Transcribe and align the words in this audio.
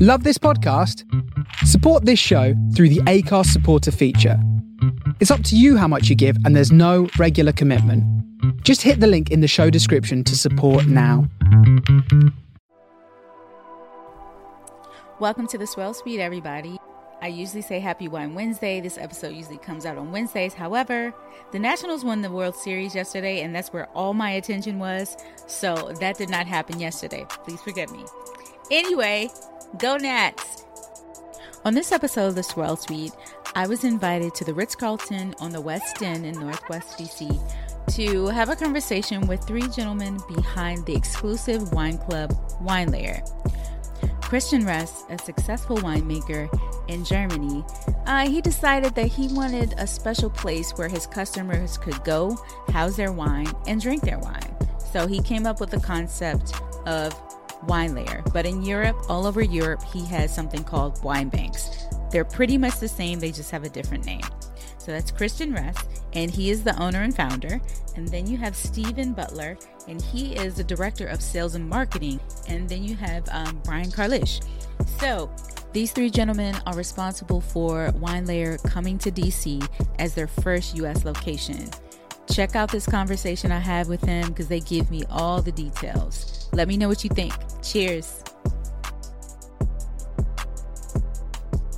Love 0.00 0.24
this 0.24 0.38
podcast? 0.38 1.04
Support 1.66 2.04
this 2.04 2.18
show 2.18 2.54
through 2.74 2.88
the 2.90 3.00
Acast 3.00 3.46
supporter 3.46 3.90
feature. 3.90 4.38
It's 5.20 5.30
up 5.30 5.42
to 5.44 5.56
you 5.56 5.76
how 5.76 5.88
much 5.88 6.08
you 6.08 6.16
give, 6.16 6.36
and 6.44 6.54
there's 6.54 6.72
no 6.72 7.08
regular 7.18 7.52
commitment. 7.52 8.04
Just 8.62 8.82
hit 8.82 9.00
the 9.00 9.06
link 9.06 9.30
in 9.30 9.40
the 9.40 9.48
show 9.48 9.70
description 9.70 10.24
to 10.24 10.36
support 10.36 10.86
now. 10.86 11.28
Welcome 15.18 15.46
to 15.48 15.58
the 15.58 15.66
Swirl 15.66 15.92
Suite, 15.92 16.20
everybody. 16.20 16.78
I 17.22 17.28
usually 17.28 17.60
say 17.60 17.80
Happy 17.80 18.08
Wine 18.08 18.34
Wednesday. 18.34 18.80
This 18.80 18.96
episode 18.96 19.34
usually 19.34 19.58
comes 19.58 19.84
out 19.84 19.98
on 19.98 20.10
Wednesdays. 20.10 20.54
However, 20.54 21.12
the 21.52 21.58
Nationals 21.58 22.02
won 22.02 22.22
the 22.22 22.30
World 22.30 22.56
Series 22.56 22.94
yesterday, 22.94 23.42
and 23.42 23.54
that's 23.54 23.74
where 23.74 23.86
all 23.88 24.14
my 24.14 24.30
attention 24.30 24.78
was. 24.78 25.18
So 25.46 25.92
that 26.00 26.16
did 26.16 26.30
not 26.30 26.46
happen 26.46 26.80
yesterday. 26.80 27.26
Please 27.44 27.60
forgive 27.60 27.92
me. 27.92 28.04
Anyway, 28.70 29.28
go 29.78 29.96
Nats! 29.96 30.64
On 31.64 31.74
this 31.74 31.90
episode 31.90 32.28
of 32.28 32.34
the 32.36 32.42
Swirl 32.44 32.76
Suite, 32.76 33.12
I 33.56 33.66
was 33.66 33.82
invited 33.82 34.32
to 34.36 34.44
the 34.44 34.54
Ritz 34.54 34.76
Carlton 34.76 35.34
on 35.40 35.50
the 35.50 35.60
West 35.60 36.00
End 36.02 36.24
in 36.24 36.38
Northwest 36.38 36.96
DC 36.96 37.28
to 37.94 38.26
have 38.28 38.48
a 38.48 38.54
conversation 38.54 39.26
with 39.26 39.42
three 39.42 39.66
gentlemen 39.68 40.20
behind 40.32 40.86
the 40.86 40.94
exclusive 40.94 41.72
wine 41.72 41.98
club 41.98 42.30
WineLair. 42.62 43.28
Christian 44.22 44.64
Ress, 44.64 45.02
a 45.10 45.18
successful 45.18 45.78
winemaker 45.78 46.48
in 46.86 47.04
Germany, 47.04 47.64
uh, 48.06 48.28
he 48.28 48.40
decided 48.40 48.94
that 48.94 49.08
he 49.08 49.26
wanted 49.34 49.74
a 49.78 49.86
special 49.86 50.30
place 50.30 50.70
where 50.76 50.88
his 50.88 51.08
customers 51.08 51.76
could 51.76 52.04
go, 52.04 52.38
house 52.68 52.94
their 52.94 53.10
wine, 53.10 53.50
and 53.66 53.80
drink 53.80 54.04
their 54.04 54.20
wine. 54.20 54.56
So 54.92 55.08
he 55.08 55.20
came 55.20 55.44
up 55.44 55.58
with 55.58 55.70
the 55.70 55.80
concept 55.80 56.52
of 56.86 57.12
WineLair. 57.66 58.32
But 58.32 58.46
in 58.46 58.62
Europe, 58.62 58.96
all 59.08 59.26
over 59.26 59.42
Europe, 59.42 59.82
he 59.82 60.04
has 60.06 60.34
something 60.34 60.64
called 60.64 61.02
wine 61.02 61.28
banks. 61.28 61.86
They're 62.10 62.24
pretty 62.24 62.58
much 62.58 62.80
the 62.80 62.88
same, 62.88 63.20
they 63.20 63.30
just 63.30 63.50
have 63.50 63.64
a 63.64 63.68
different 63.68 64.04
name. 64.04 64.22
So 64.78 64.92
that's 64.92 65.10
Christian 65.10 65.52
Ress, 65.52 65.76
and 66.14 66.30
he 66.30 66.50
is 66.50 66.64
the 66.64 66.76
owner 66.82 67.02
and 67.02 67.14
founder. 67.14 67.60
And 67.96 68.08
then 68.08 68.26
you 68.26 68.36
have 68.38 68.56
Steven 68.56 69.14
Buttlar, 69.14 69.62
and 69.88 70.00
he 70.00 70.34
is 70.36 70.54
the 70.54 70.64
director 70.64 71.06
of 71.06 71.20
sales 71.20 71.54
and 71.54 71.68
marketing. 71.68 72.18
And 72.48 72.68
then 72.68 72.82
you 72.82 72.96
have 72.96 73.28
um, 73.30 73.60
Brian 73.64 73.90
Karlisch. 73.90 74.42
So 74.98 75.30
these 75.72 75.92
three 75.92 76.10
gentlemen 76.10 76.56
are 76.66 76.74
responsible 76.74 77.40
for 77.40 77.90
WineLair 77.92 78.62
coming 78.68 78.98
to 78.98 79.10
DC 79.10 79.68
as 79.98 80.14
their 80.14 80.26
first 80.26 80.74
US 80.76 81.04
location. 81.04 81.70
Check 82.28 82.56
out 82.56 82.70
this 82.70 82.86
conversation 82.86 83.52
I 83.52 83.58
have 83.58 83.88
with 83.88 84.00
them 84.02 84.28
because 84.28 84.48
they 84.48 84.60
give 84.60 84.90
me 84.90 85.02
all 85.10 85.42
the 85.42 85.52
details. 85.52 86.48
Let 86.52 86.68
me 86.68 86.76
know 86.76 86.88
what 86.88 87.04
you 87.04 87.10
think. 87.10 87.32
Cheers. 87.62 88.22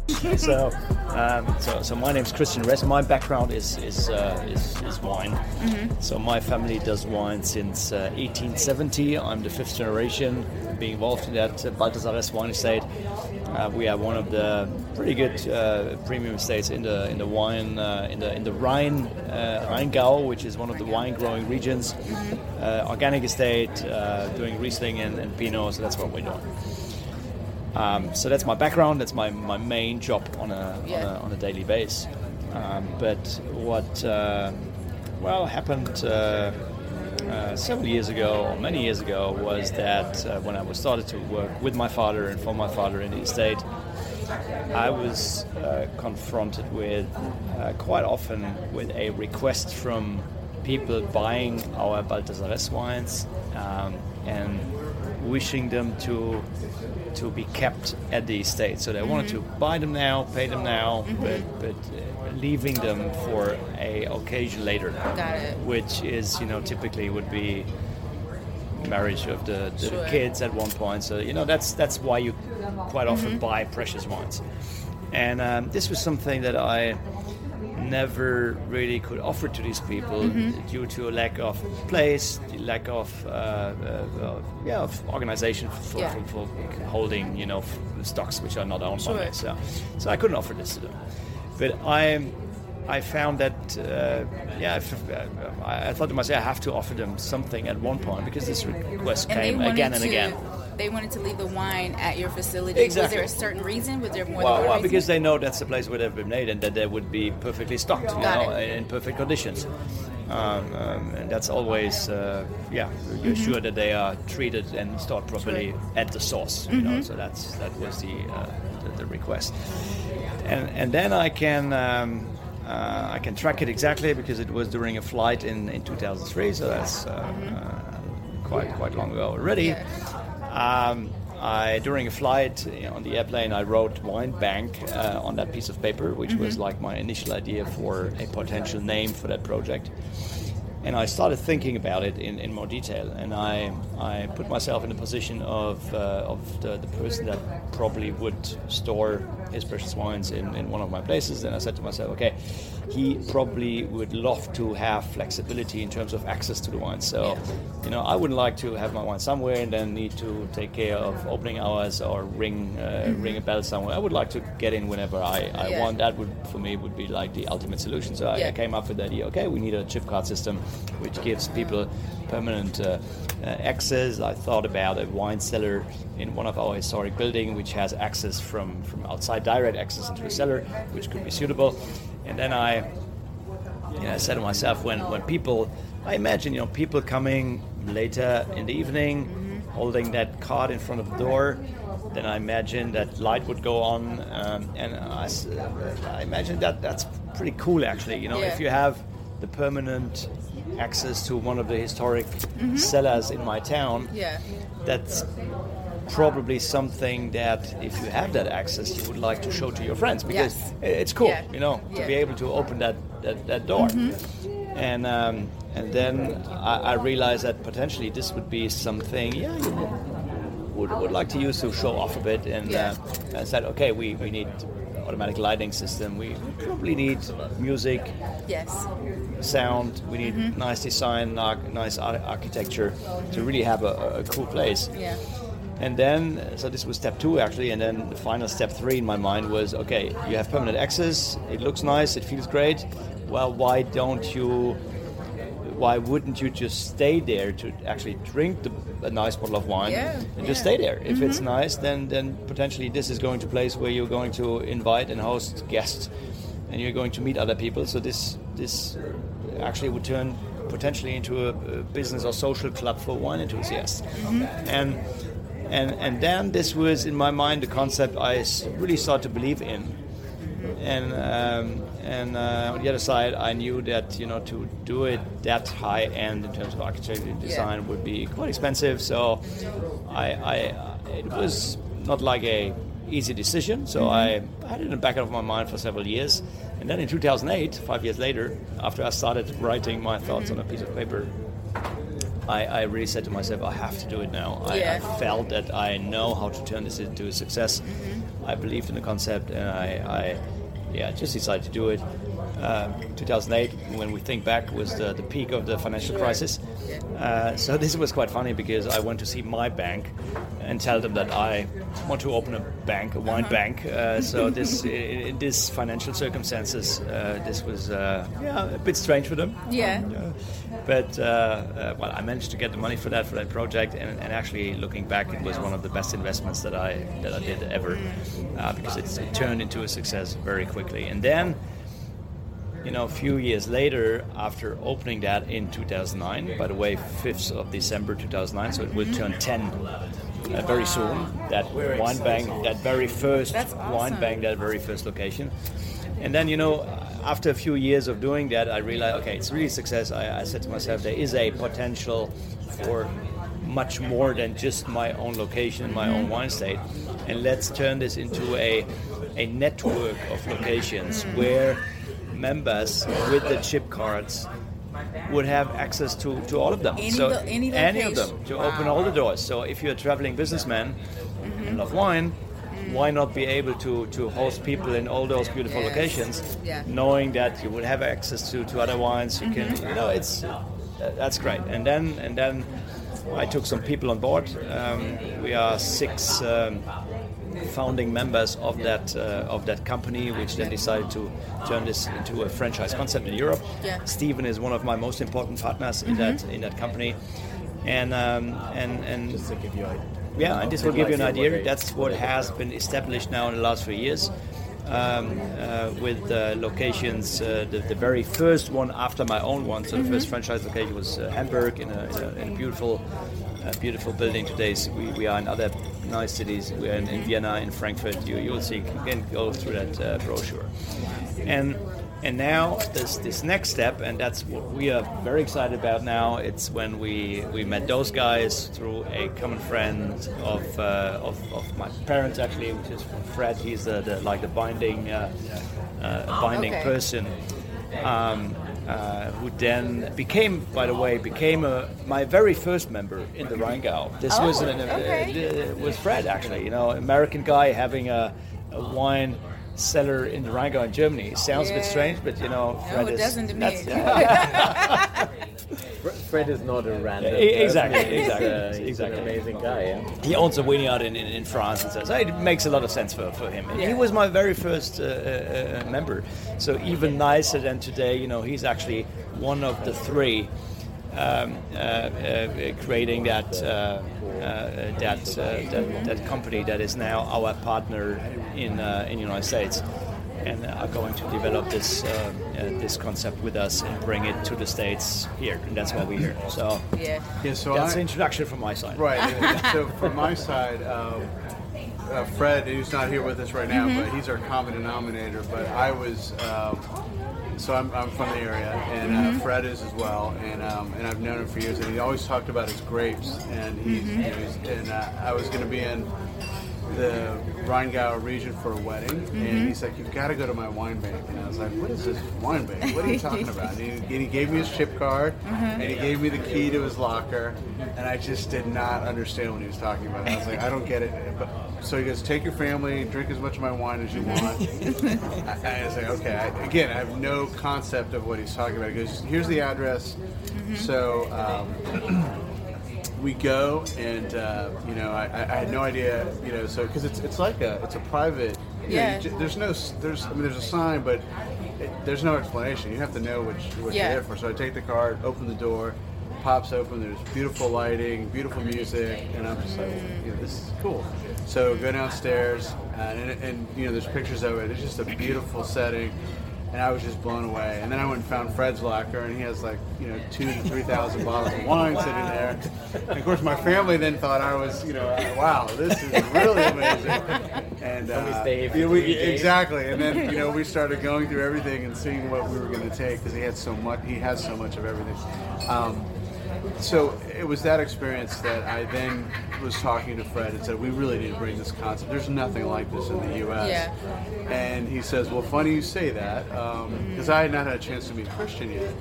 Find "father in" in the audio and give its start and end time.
42.69-43.11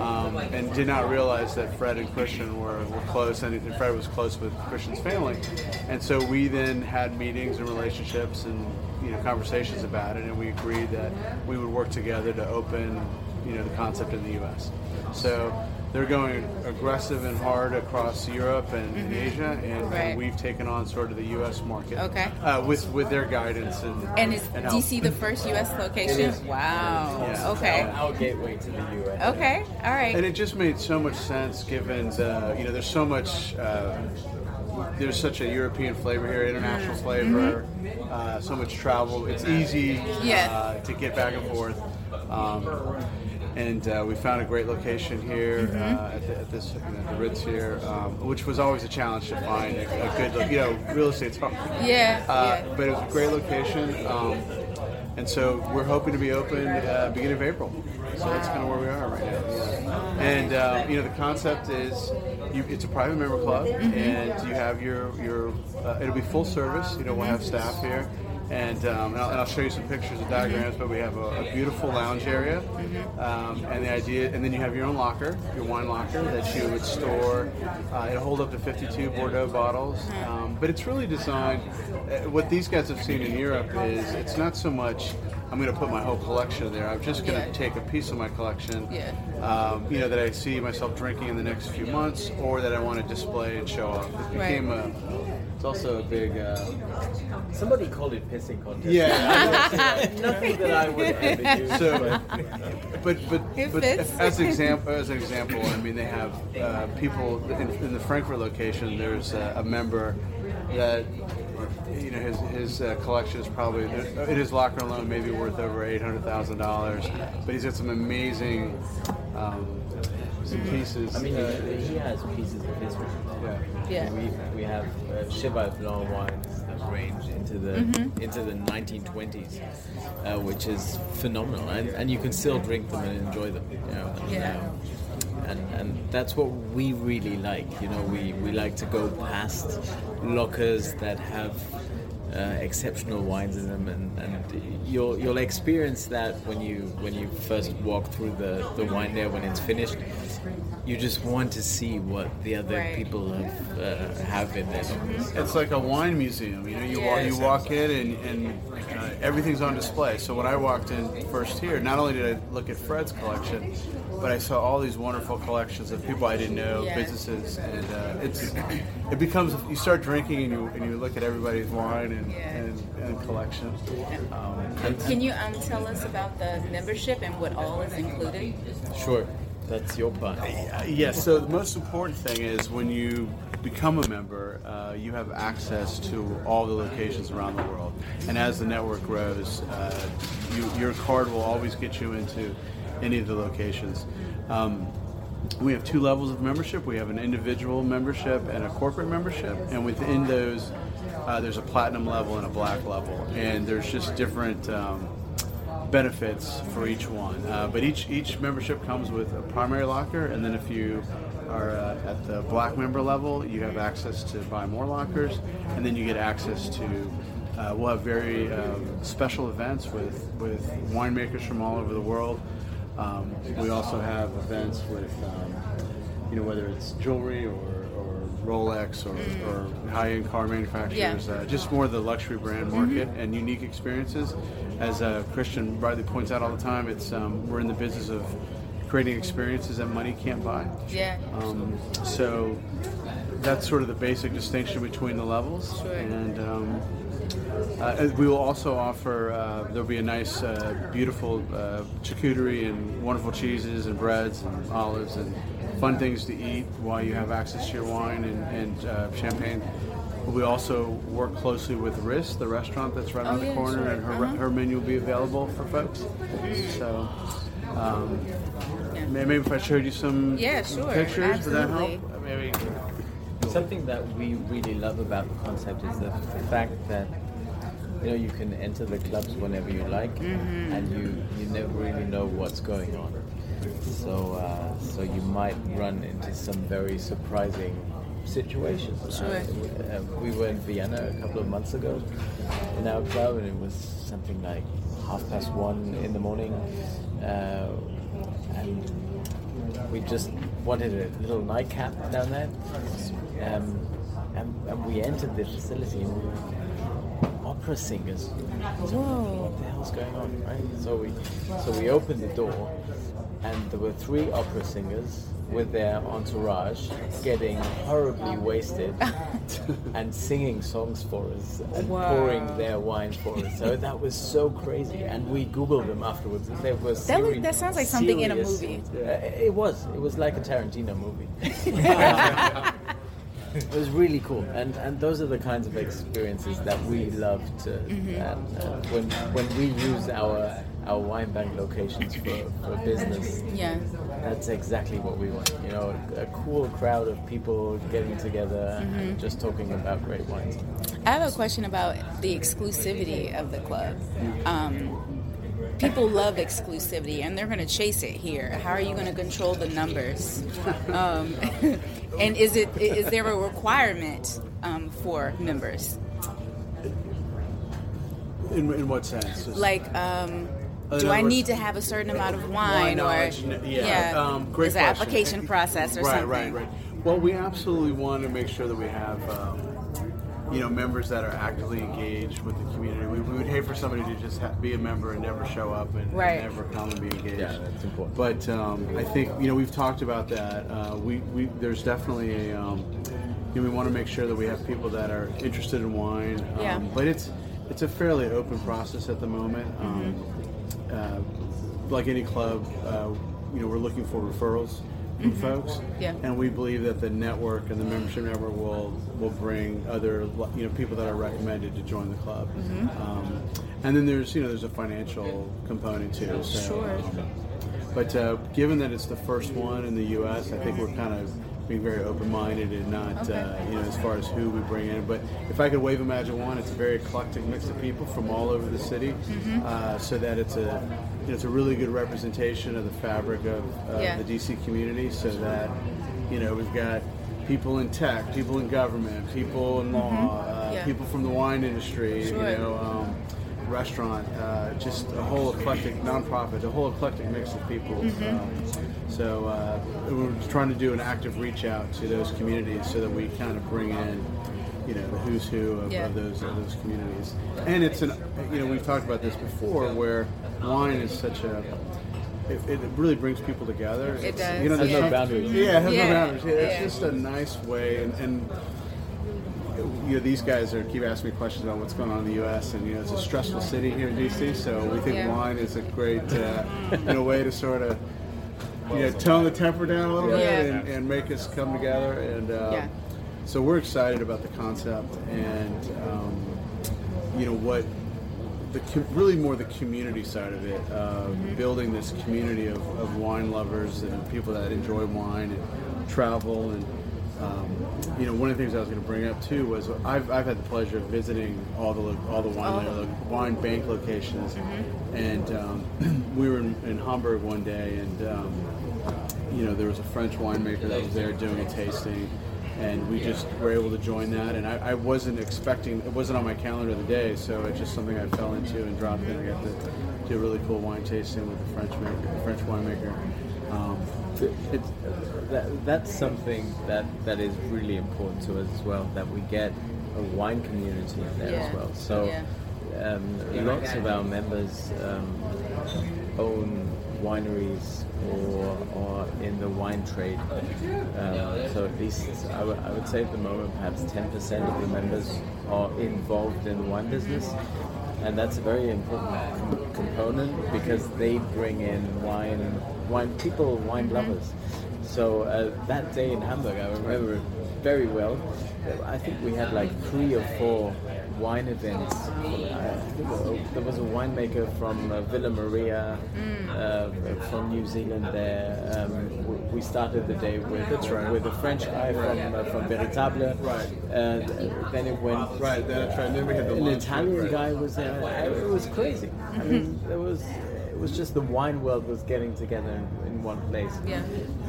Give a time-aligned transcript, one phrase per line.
[0.00, 3.94] um, and did not realize that Fred and Christian were, were close, and, and Fred
[3.94, 5.36] was close with Christian's family.
[5.88, 8.66] And so we then had meetings and relationships and
[9.02, 11.12] you know conversations about it, and we agreed that
[11.46, 13.04] we would work together to open
[13.46, 14.70] you know the concept in the U.S.
[15.12, 15.52] So
[15.94, 20.86] they're going aggressive and hard across Europe and, and Asia, and, and we've taken on
[20.86, 21.62] sort of the U.S.
[21.62, 22.00] market.
[22.00, 22.24] Okay.
[22.42, 24.82] Uh, with with their guidance and And is and help.
[24.82, 25.70] DC the first U.S.
[25.78, 26.18] location?
[26.18, 26.40] It is.
[26.40, 27.24] Wow.
[27.30, 27.48] Yeah.
[27.50, 27.82] Okay.
[27.82, 29.36] Our gateway to the U.S.
[29.36, 29.62] Okay.
[29.84, 30.16] All right.
[30.16, 33.96] And it just made so much sense given the, you know, there's so much, uh,
[34.98, 37.64] there's such a European flavor here, international flavor,
[38.10, 39.26] uh, so much travel.
[39.26, 40.50] It's easy Yes.
[40.50, 41.80] uh, to get back and forth.
[42.28, 42.64] Um,
[43.56, 47.10] and uh, we found a great location here uh, at, the, at this, you know,
[47.12, 50.56] the Ritz here, um, which was always a challenge to find a, a good, you
[50.58, 51.52] know, real estate's hard.
[51.84, 52.74] Yeah, Uh, yeah.
[52.76, 54.06] But it was a great location.
[54.06, 54.38] Um,
[55.16, 57.72] and so we're hoping to be open uh, beginning of April.
[58.16, 60.00] So that's kind of where we are right now.
[60.18, 62.10] And uh, you know the concept is,
[62.52, 65.52] you, it's a private member club, and you have your your.
[65.84, 66.96] Uh, it'll be full service.
[66.96, 68.08] You know we'll have staff here,
[68.50, 70.76] and, um, and, I'll, and I'll show you some pictures and diagrams.
[70.76, 72.58] But we have a, a beautiful lounge area,
[73.18, 76.54] um, and the idea, and then you have your own locker, your wine locker that
[76.56, 77.50] you would store.
[77.92, 81.62] Uh, it'll hold up to 52 Bordeaux bottles, um, but it's really designed.
[82.10, 85.12] Uh, what these guys have seen in Europe is it's not so much.
[85.50, 86.88] I'm going to put my whole collection there.
[86.88, 89.12] I'm just going to take a piece of my collection, Yeah.
[89.40, 92.72] um, you know, that I see myself drinking in the next few months, or that
[92.74, 94.08] I want to display and show off.
[94.08, 94.48] It Right.
[94.48, 94.90] became a.
[95.64, 96.36] It's also a big.
[96.36, 96.56] Uh,
[97.50, 98.84] Somebody called it pissing contest.
[98.92, 100.10] yeah.
[100.20, 101.78] Nothing that I would ever use.
[101.78, 104.10] So, but but but, It but fits.
[104.18, 108.00] as an example, as an example, I mean, they have uh, people in, in the
[108.00, 108.98] Frankfurt location.
[108.98, 110.14] There's a, a member
[110.74, 111.06] that
[111.94, 115.82] you know his his uh, collection is probably in his locker alone maybe worth over
[115.82, 117.06] eight hundred thousand dollars.
[117.46, 118.78] But he's got some amazing
[119.34, 119.80] um,
[120.44, 121.14] some pieces.
[121.16, 123.06] I mean, uh, he, he has pieces of history.
[123.42, 123.58] yeah.
[123.90, 124.10] Yeah.
[124.12, 128.22] We, we have uh, Cheval Blanc wines that range into the Mm-hmm.
[128.22, 129.60] into the 1920s,
[130.24, 133.64] uh, which is phenomenal, and, and you can still drink them and enjoy them.
[133.70, 134.56] You know, and, Yeah.
[134.58, 134.80] um,
[135.46, 137.66] and, and that's what we really like.
[137.82, 139.78] You know, we, we like to go past
[140.22, 141.52] lockers that have
[142.34, 147.28] uh, exceptional wines in them, and, and you'll you'll experience that when you when you
[147.48, 149.96] first walk through the, the wine there when it's finished.
[150.86, 152.94] You just want to see what the other Right.
[152.94, 155.30] people have uh, have in their lockers.
[155.32, 156.68] It's like a wine museum.
[156.68, 160.18] You know, you walk, you walk in and, and uh, everything's on display.
[160.18, 163.72] So when I walked in first here, not only did I look at Fred's collection,
[164.20, 166.94] but I saw all these wonderful collections of people I didn't know, Yeah.
[166.94, 168.52] businesses, and uh, it's
[169.10, 172.38] it becomes you start drinking and you and you look at everybody's wine and Yeah.
[172.48, 173.72] and, and collection.
[174.32, 178.54] Um, and- Can you um, tell us about the membership and what all is included?
[178.96, 179.26] Sure,
[179.68, 180.38] that's your part.
[180.38, 181.22] Uh, Yes.
[181.22, 183.28] So the most important thing is when you
[183.62, 187.94] become a member, uh, you have access to all the locations around the world.
[188.28, 190.08] And as the network grows, uh,
[190.54, 192.54] you, your card will always get you into
[193.02, 194.06] any of the locations.
[194.48, 194.86] Um,
[195.60, 196.86] we have two levels of membership.
[196.86, 200.70] We have an individual membership and a corporate membership, and within those,
[201.26, 204.68] uh, there's a platinum level and a black level, and there's just different.
[204.68, 205.08] Um,
[205.94, 207.36] benefits for each one.
[207.46, 211.00] Uh, but each each membership comes with a primary locker, and then if you
[211.48, 215.38] are uh, at the black member level, you have access to buy more lockers,
[215.76, 216.84] and then you get access to.
[217.56, 222.40] Uh, we'll have very um, special events with with winemakers from all over the world.
[222.96, 225.54] Um, we also have events with um,
[226.30, 229.16] you know whether it's jewelry or, or Rolex or,
[229.48, 231.34] or high-end car manufacturers, Yeah.
[231.34, 234.34] uh, just more of the luxury brand market and unique experiences.
[234.80, 238.10] As uh, Christian rightly points out all the time, it's um, we're in the business
[238.10, 238.24] of
[238.88, 240.66] creating experiences that money can't buy.
[240.88, 241.18] Yeah.
[241.34, 242.56] Um, so
[243.40, 245.80] that's sort of the basic distinction between the levels.
[245.80, 245.92] Sure.
[245.92, 246.80] And um,
[247.80, 253.02] uh, we will also offer, uh, there'll be a nice, uh, beautiful uh, charcuterie and
[253.02, 255.34] wonderful cheeses and breads and olives and
[255.80, 259.62] fun things to eat while you have access to your wine and, and uh, champagne.
[260.26, 263.82] We also work closely with Riss, the restaurant that's right Oh, around the yeah, corner,
[263.84, 263.92] sure.
[263.92, 264.36] and her, Uh-huh.
[264.36, 266.04] her menu will be available for folks.
[266.78, 267.08] So
[267.76, 268.18] um,
[269.12, 270.90] may- maybe if I showed you some Yeah, sure.
[270.92, 271.90] pictures, would that help?
[271.90, 272.20] Absolutely.
[272.24, 272.52] Maybe.
[273.50, 277.06] Something that we really love about the concept is the, the fact that
[278.04, 282.04] you know you can enter the clubs whenever you like, and you you never really
[282.04, 283.12] know what's going on.
[283.80, 287.74] So uh, so you might run into some very surprising
[288.26, 289.16] situations.
[289.16, 289.26] Sure.
[289.26, 292.02] Uh, we were in Vienna a couple of months ago
[292.78, 294.64] in our club, and it was something like
[295.06, 296.52] half past one in the morning,
[297.22, 297.70] uh,
[298.56, 298.84] and
[299.90, 300.30] we just
[300.62, 302.48] wanted a little nightcap down there.
[303.40, 303.80] Um,
[304.36, 306.63] and, and we entered the facility and we
[307.64, 308.24] opera singers.
[308.86, 310.60] So what the hell's going on, right?
[310.82, 311.10] So we,
[311.64, 312.70] so we opened the door
[313.42, 316.90] and there were three opera singers with their entourage
[317.22, 318.94] getting horribly wasted
[319.94, 322.08] and singing songs for us and Wow.
[322.16, 323.58] pouring their wine for us.
[323.58, 325.02] So that was so crazy.
[325.04, 326.48] And we Googled them afterwards.
[326.62, 328.82] They were That seri- that sounds like something in a movie.
[328.94, 329.86] Uh, it was.
[329.94, 331.28] It was like a Tarantino movie.
[333.54, 337.42] it was really cool, and and those are the kinds of experiences that we love
[337.64, 337.70] to.
[337.70, 338.20] Mm-hmm.
[338.20, 343.78] And uh, when when we use our our wine bank locations for, for business, Yeah.
[344.22, 345.50] that's exactly what we want.
[345.64, 348.98] You know, a, a cool crowd of people getting together Mm-hmm.
[348.98, 350.58] and just talking about great wines.
[351.06, 353.96] I have a question about the exclusivity of the club.
[354.44, 355.13] Um,
[355.78, 358.50] people love exclusivity and they're going to chase it here.
[358.62, 360.42] How are you going to control the numbers?
[360.88, 361.34] Um,
[362.18, 365.98] and is it is there a requirement um, for members?
[368.50, 369.46] In, in what sense?
[369.48, 370.48] Like, um,
[370.92, 374.12] In do I need to have a certain amount of Wine wine, or n- yeah,
[374.14, 376.28] um, great is an application process or right, something?
[376.28, 376.68] Right, right,
[377.04, 379.73] Well, we absolutely want to make sure that we have, um,
[380.52, 383.06] you know, members that are actively engaged with the community.
[383.06, 385.72] We, we would hate for somebody to just ha- be a member and never show
[385.72, 386.12] up and,
[386.44, 387.40] and never come and be engaged.
[387.40, 388.16] Yeah, that's important.
[388.16, 390.70] But um, I think you know we've talked about that.
[390.70, 392.60] Uh, we, we there's definitely a.
[392.60, 392.78] Um,
[393.54, 395.92] you know, we want to make sure that we have people that are interested in
[395.92, 396.40] wine.
[396.56, 396.78] Um, Yeah.
[396.78, 397.30] But it's
[397.70, 399.66] it's a fairly open process at the moment.
[399.80, 400.24] Um,
[400.92, 401.20] uh,
[401.88, 403.08] like any club, uh,
[403.54, 404.80] you know, we're looking for referrals
[405.20, 406.14] from folks, Yeah.
[406.22, 410.64] and we believe that the network and the membership network will will bring other you
[410.64, 412.48] know people that are recommended to join the club.
[413.00, 413.42] Um,
[413.84, 416.42] and then there's you know there's a financial component too.
[416.42, 416.90] So, Sure.
[416.98, 417.28] um,
[417.94, 421.14] but uh, given that it's the first one in the U.S., I think we're kind
[421.14, 421.30] of
[421.68, 423.40] being very open-minded and not, Okay.
[423.40, 425.06] uh, you know, as far as who we bring in.
[425.06, 428.04] But if I could wave a magic wand, it's a very eclectic mix of people
[428.04, 429.14] from all over the city,
[429.64, 430.82] uh, so that it's a,
[431.24, 434.16] you know, it's a really good representation of the fabric of uh, Yeah.
[434.18, 435.10] the DC community.
[435.10, 435.70] So that,
[436.30, 437.02] you know, we've got
[437.48, 440.84] people in tech, people in government, people in law, uh, Yeah.
[440.84, 442.50] people from the wine industry, Sure.
[442.50, 443.14] you know, um,
[443.70, 447.96] restaurant, uh, just a whole eclectic nonprofit, a whole eclectic mix of people.
[447.96, 448.24] Mm-hmm.
[448.36, 448.50] Um,
[449.08, 449.78] so uh,
[450.10, 453.56] we're trying to do an active reach out to those communities so that we kind
[453.56, 454.22] of bring in,
[454.86, 456.04] you know, the who's who of, Yeah.
[456.06, 457.32] of those of those communities.
[457.66, 458.12] And it's an,
[458.52, 460.26] you know, we've talked about this before, where
[460.68, 461.62] wine is such a
[462.48, 464.16] it, it really brings people together.
[464.16, 465.50] It It's- does, You know, there's no boundaries.
[465.50, 466.08] Yeah, it has Yeah.
[466.08, 466.44] no boundaries.
[466.44, 466.82] Yeah, it's Yeah.
[466.84, 468.50] just a nice way, and, and
[470.06, 472.34] you know, these guys are keep asking me questions about what's going on in the
[472.34, 472.74] U.S.
[472.74, 474.54] and you know, it's a stressful city here in D.C.
[474.54, 475.28] So we think Yeah.
[475.34, 477.96] wine is a great, uh, you know, way to sort of,
[478.90, 482.12] you know, tone the temper down a little bit and, and make us come together.
[482.20, 482.86] And uh, Yeah.
[483.46, 486.34] so we're excited about the concept and um,
[487.38, 487.84] you know what
[488.74, 493.50] the really more the community side of it, uh, building this community of, of wine
[493.50, 496.84] lovers and people that enjoy wine and travel and
[497.40, 499.90] um, you know one of the things I was going to bring up too was
[500.04, 503.54] I've, I've had the pleasure of visiting all the lo- all the wine lo- wine
[503.54, 504.54] bank locations.
[505.14, 508.52] And um, we were in, in Hamburg one day and um,
[509.52, 512.28] you know there was a French winemaker that was there doing a tasting
[512.80, 514.54] and we just were able to join that.
[514.54, 517.94] And I, I wasn't expecting; it wasn't on my calendar the day, so it's just
[517.94, 519.38] something I fell into and dropped in.
[519.38, 522.60] I got to do a really cool wine tasting with the French maker, the French
[522.60, 523.14] winemaker.
[523.72, 523.98] Um,
[524.72, 524.88] It's,
[525.50, 529.72] that, that's something that, that is really important to us as well, that we get
[530.16, 531.66] a wine community in there Yeah.
[531.66, 531.94] as well.
[531.94, 532.42] So Yeah.
[533.14, 535.26] um, lots of our members um,
[536.38, 536.88] own
[537.22, 540.38] wineries or, or in the wine trade.
[541.18, 545.38] Um, so at least I would- say at the moment perhaps 10% of the members
[545.68, 547.52] are involved in the wine business.
[548.22, 554.08] And that's a very important com- component because they bring in wine, wine people, wine
[554.10, 554.52] lovers.
[555.02, 557.40] So uh, that day in Hamburg, I remember
[557.82, 558.38] very well.
[559.04, 560.94] I think we had like three or four
[561.38, 562.14] wine events.
[563.74, 566.18] There was a winemaker from uh, Villa Maria,
[566.70, 567.10] uh,
[567.50, 568.26] from New Zealand.
[568.32, 570.88] There, um, we started the day with
[571.30, 573.54] with a French guy from uh, from Veritable.
[573.60, 573.88] Right.
[574.10, 574.48] And
[574.92, 576.32] then it went right, that's right.
[576.32, 577.50] Then we had the an Italian right.
[577.50, 578.20] guy was there.
[578.50, 579.30] It was crazy.
[579.52, 583.42] I mean, it was it was just the wine world was getting together in, in
[583.42, 583.92] one place.
[584.06, 584.22] Yeah.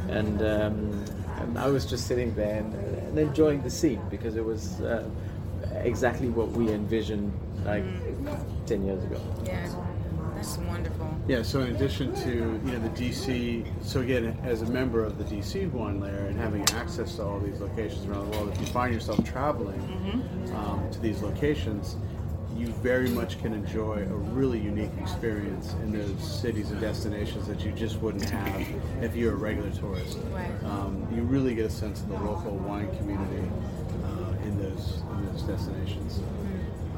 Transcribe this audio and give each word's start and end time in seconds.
And 0.09 0.41
um, 0.41 1.05
and 1.37 1.57
I 1.59 1.67
was 1.67 1.85
just 1.85 2.07
sitting 2.07 2.33
there 2.35 2.59
and, 2.59 2.73
and 2.73 3.19
enjoying 3.19 3.61
the 3.61 3.69
scene 3.69 4.01
because 4.09 4.35
it 4.35 4.45
was 4.45 4.81
uh, 4.81 5.07
exactly 5.83 6.29
what 6.29 6.51
we 6.51 6.69
envisioned 6.69 7.31
like 7.65 7.83
ten 8.65 8.85
years 8.85 9.03
ago. 9.03 9.19
Yeah. 9.45 9.67
That's 10.35 10.57
wonderful. 10.57 11.17
Yeah, 11.27 11.41
so 11.41 11.61
in 11.61 11.75
addition 11.75 12.13
to 12.23 12.29
you 12.29 12.71
know 12.71 12.79
the 12.79 12.89
DC, 12.89 13.65
so 13.81 14.01
again 14.01 14.37
as 14.43 14.61
a 14.61 14.65
member 14.65 15.03
of 15.03 15.17
the 15.17 15.23
DC 15.23 15.71
WineLair 15.71 16.27
and 16.27 16.37
having 16.37 16.61
access 16.71 17.15
to 17.15 17.23
all 17.23 17.39
these 17.39 17.61
locations 17.61 18.05
around 18.05 18.29
the 18.31 18.37
world, 18.37 18.51
if 18.53 18.59
you 18.59 18.67
find 18.67 18.93
yourself 18.93 19.23
traveling 19.23 19.81
um, 20.53 20.87
to 20.91 20.99
these 20.99 21.21
locations, 21.21 21.95
you 22.55 22.67
very 22.67 23.09
much 23.09 23.39
can 23.41 23.53
enjoy 23.53 23.97
a 24.09 24.15
really 24.15 24.59
unique 24.59 24.91
experience 25.01 25.73
in 25.83 25.91
those 25.91 26.39
cities 26.41 26.71
and 26.71 26.79
destinations 26.79 27.47
that 27.47 27.59
you 27.61 27.71
just 27.73 27.99
wouldn't 28.01 28.29
have 28.29 28.65
if 29.01 29.15
you're 29.15 29.33
a 29.33 29.35
regular 29.35 29.69
tourist. 29.71 30.17
Right. 30.31 30.49
Um, 30.63 31.05
you 31.13 31.21
really 31.23 31.53
get 31.55 31.65
a 31.65 31.69
sense 31.69 32.01
of 32.01 32.09
the 32.09 32.15
local 32.15 32.51
wine 32.57 32.95
community 32.97 33.49
uh, 34.05 34.43
in 34.43 34.57
those 34.57 35.01
in 35.11 35.25
those 35.31 35.41
destinations. 35.43 36.19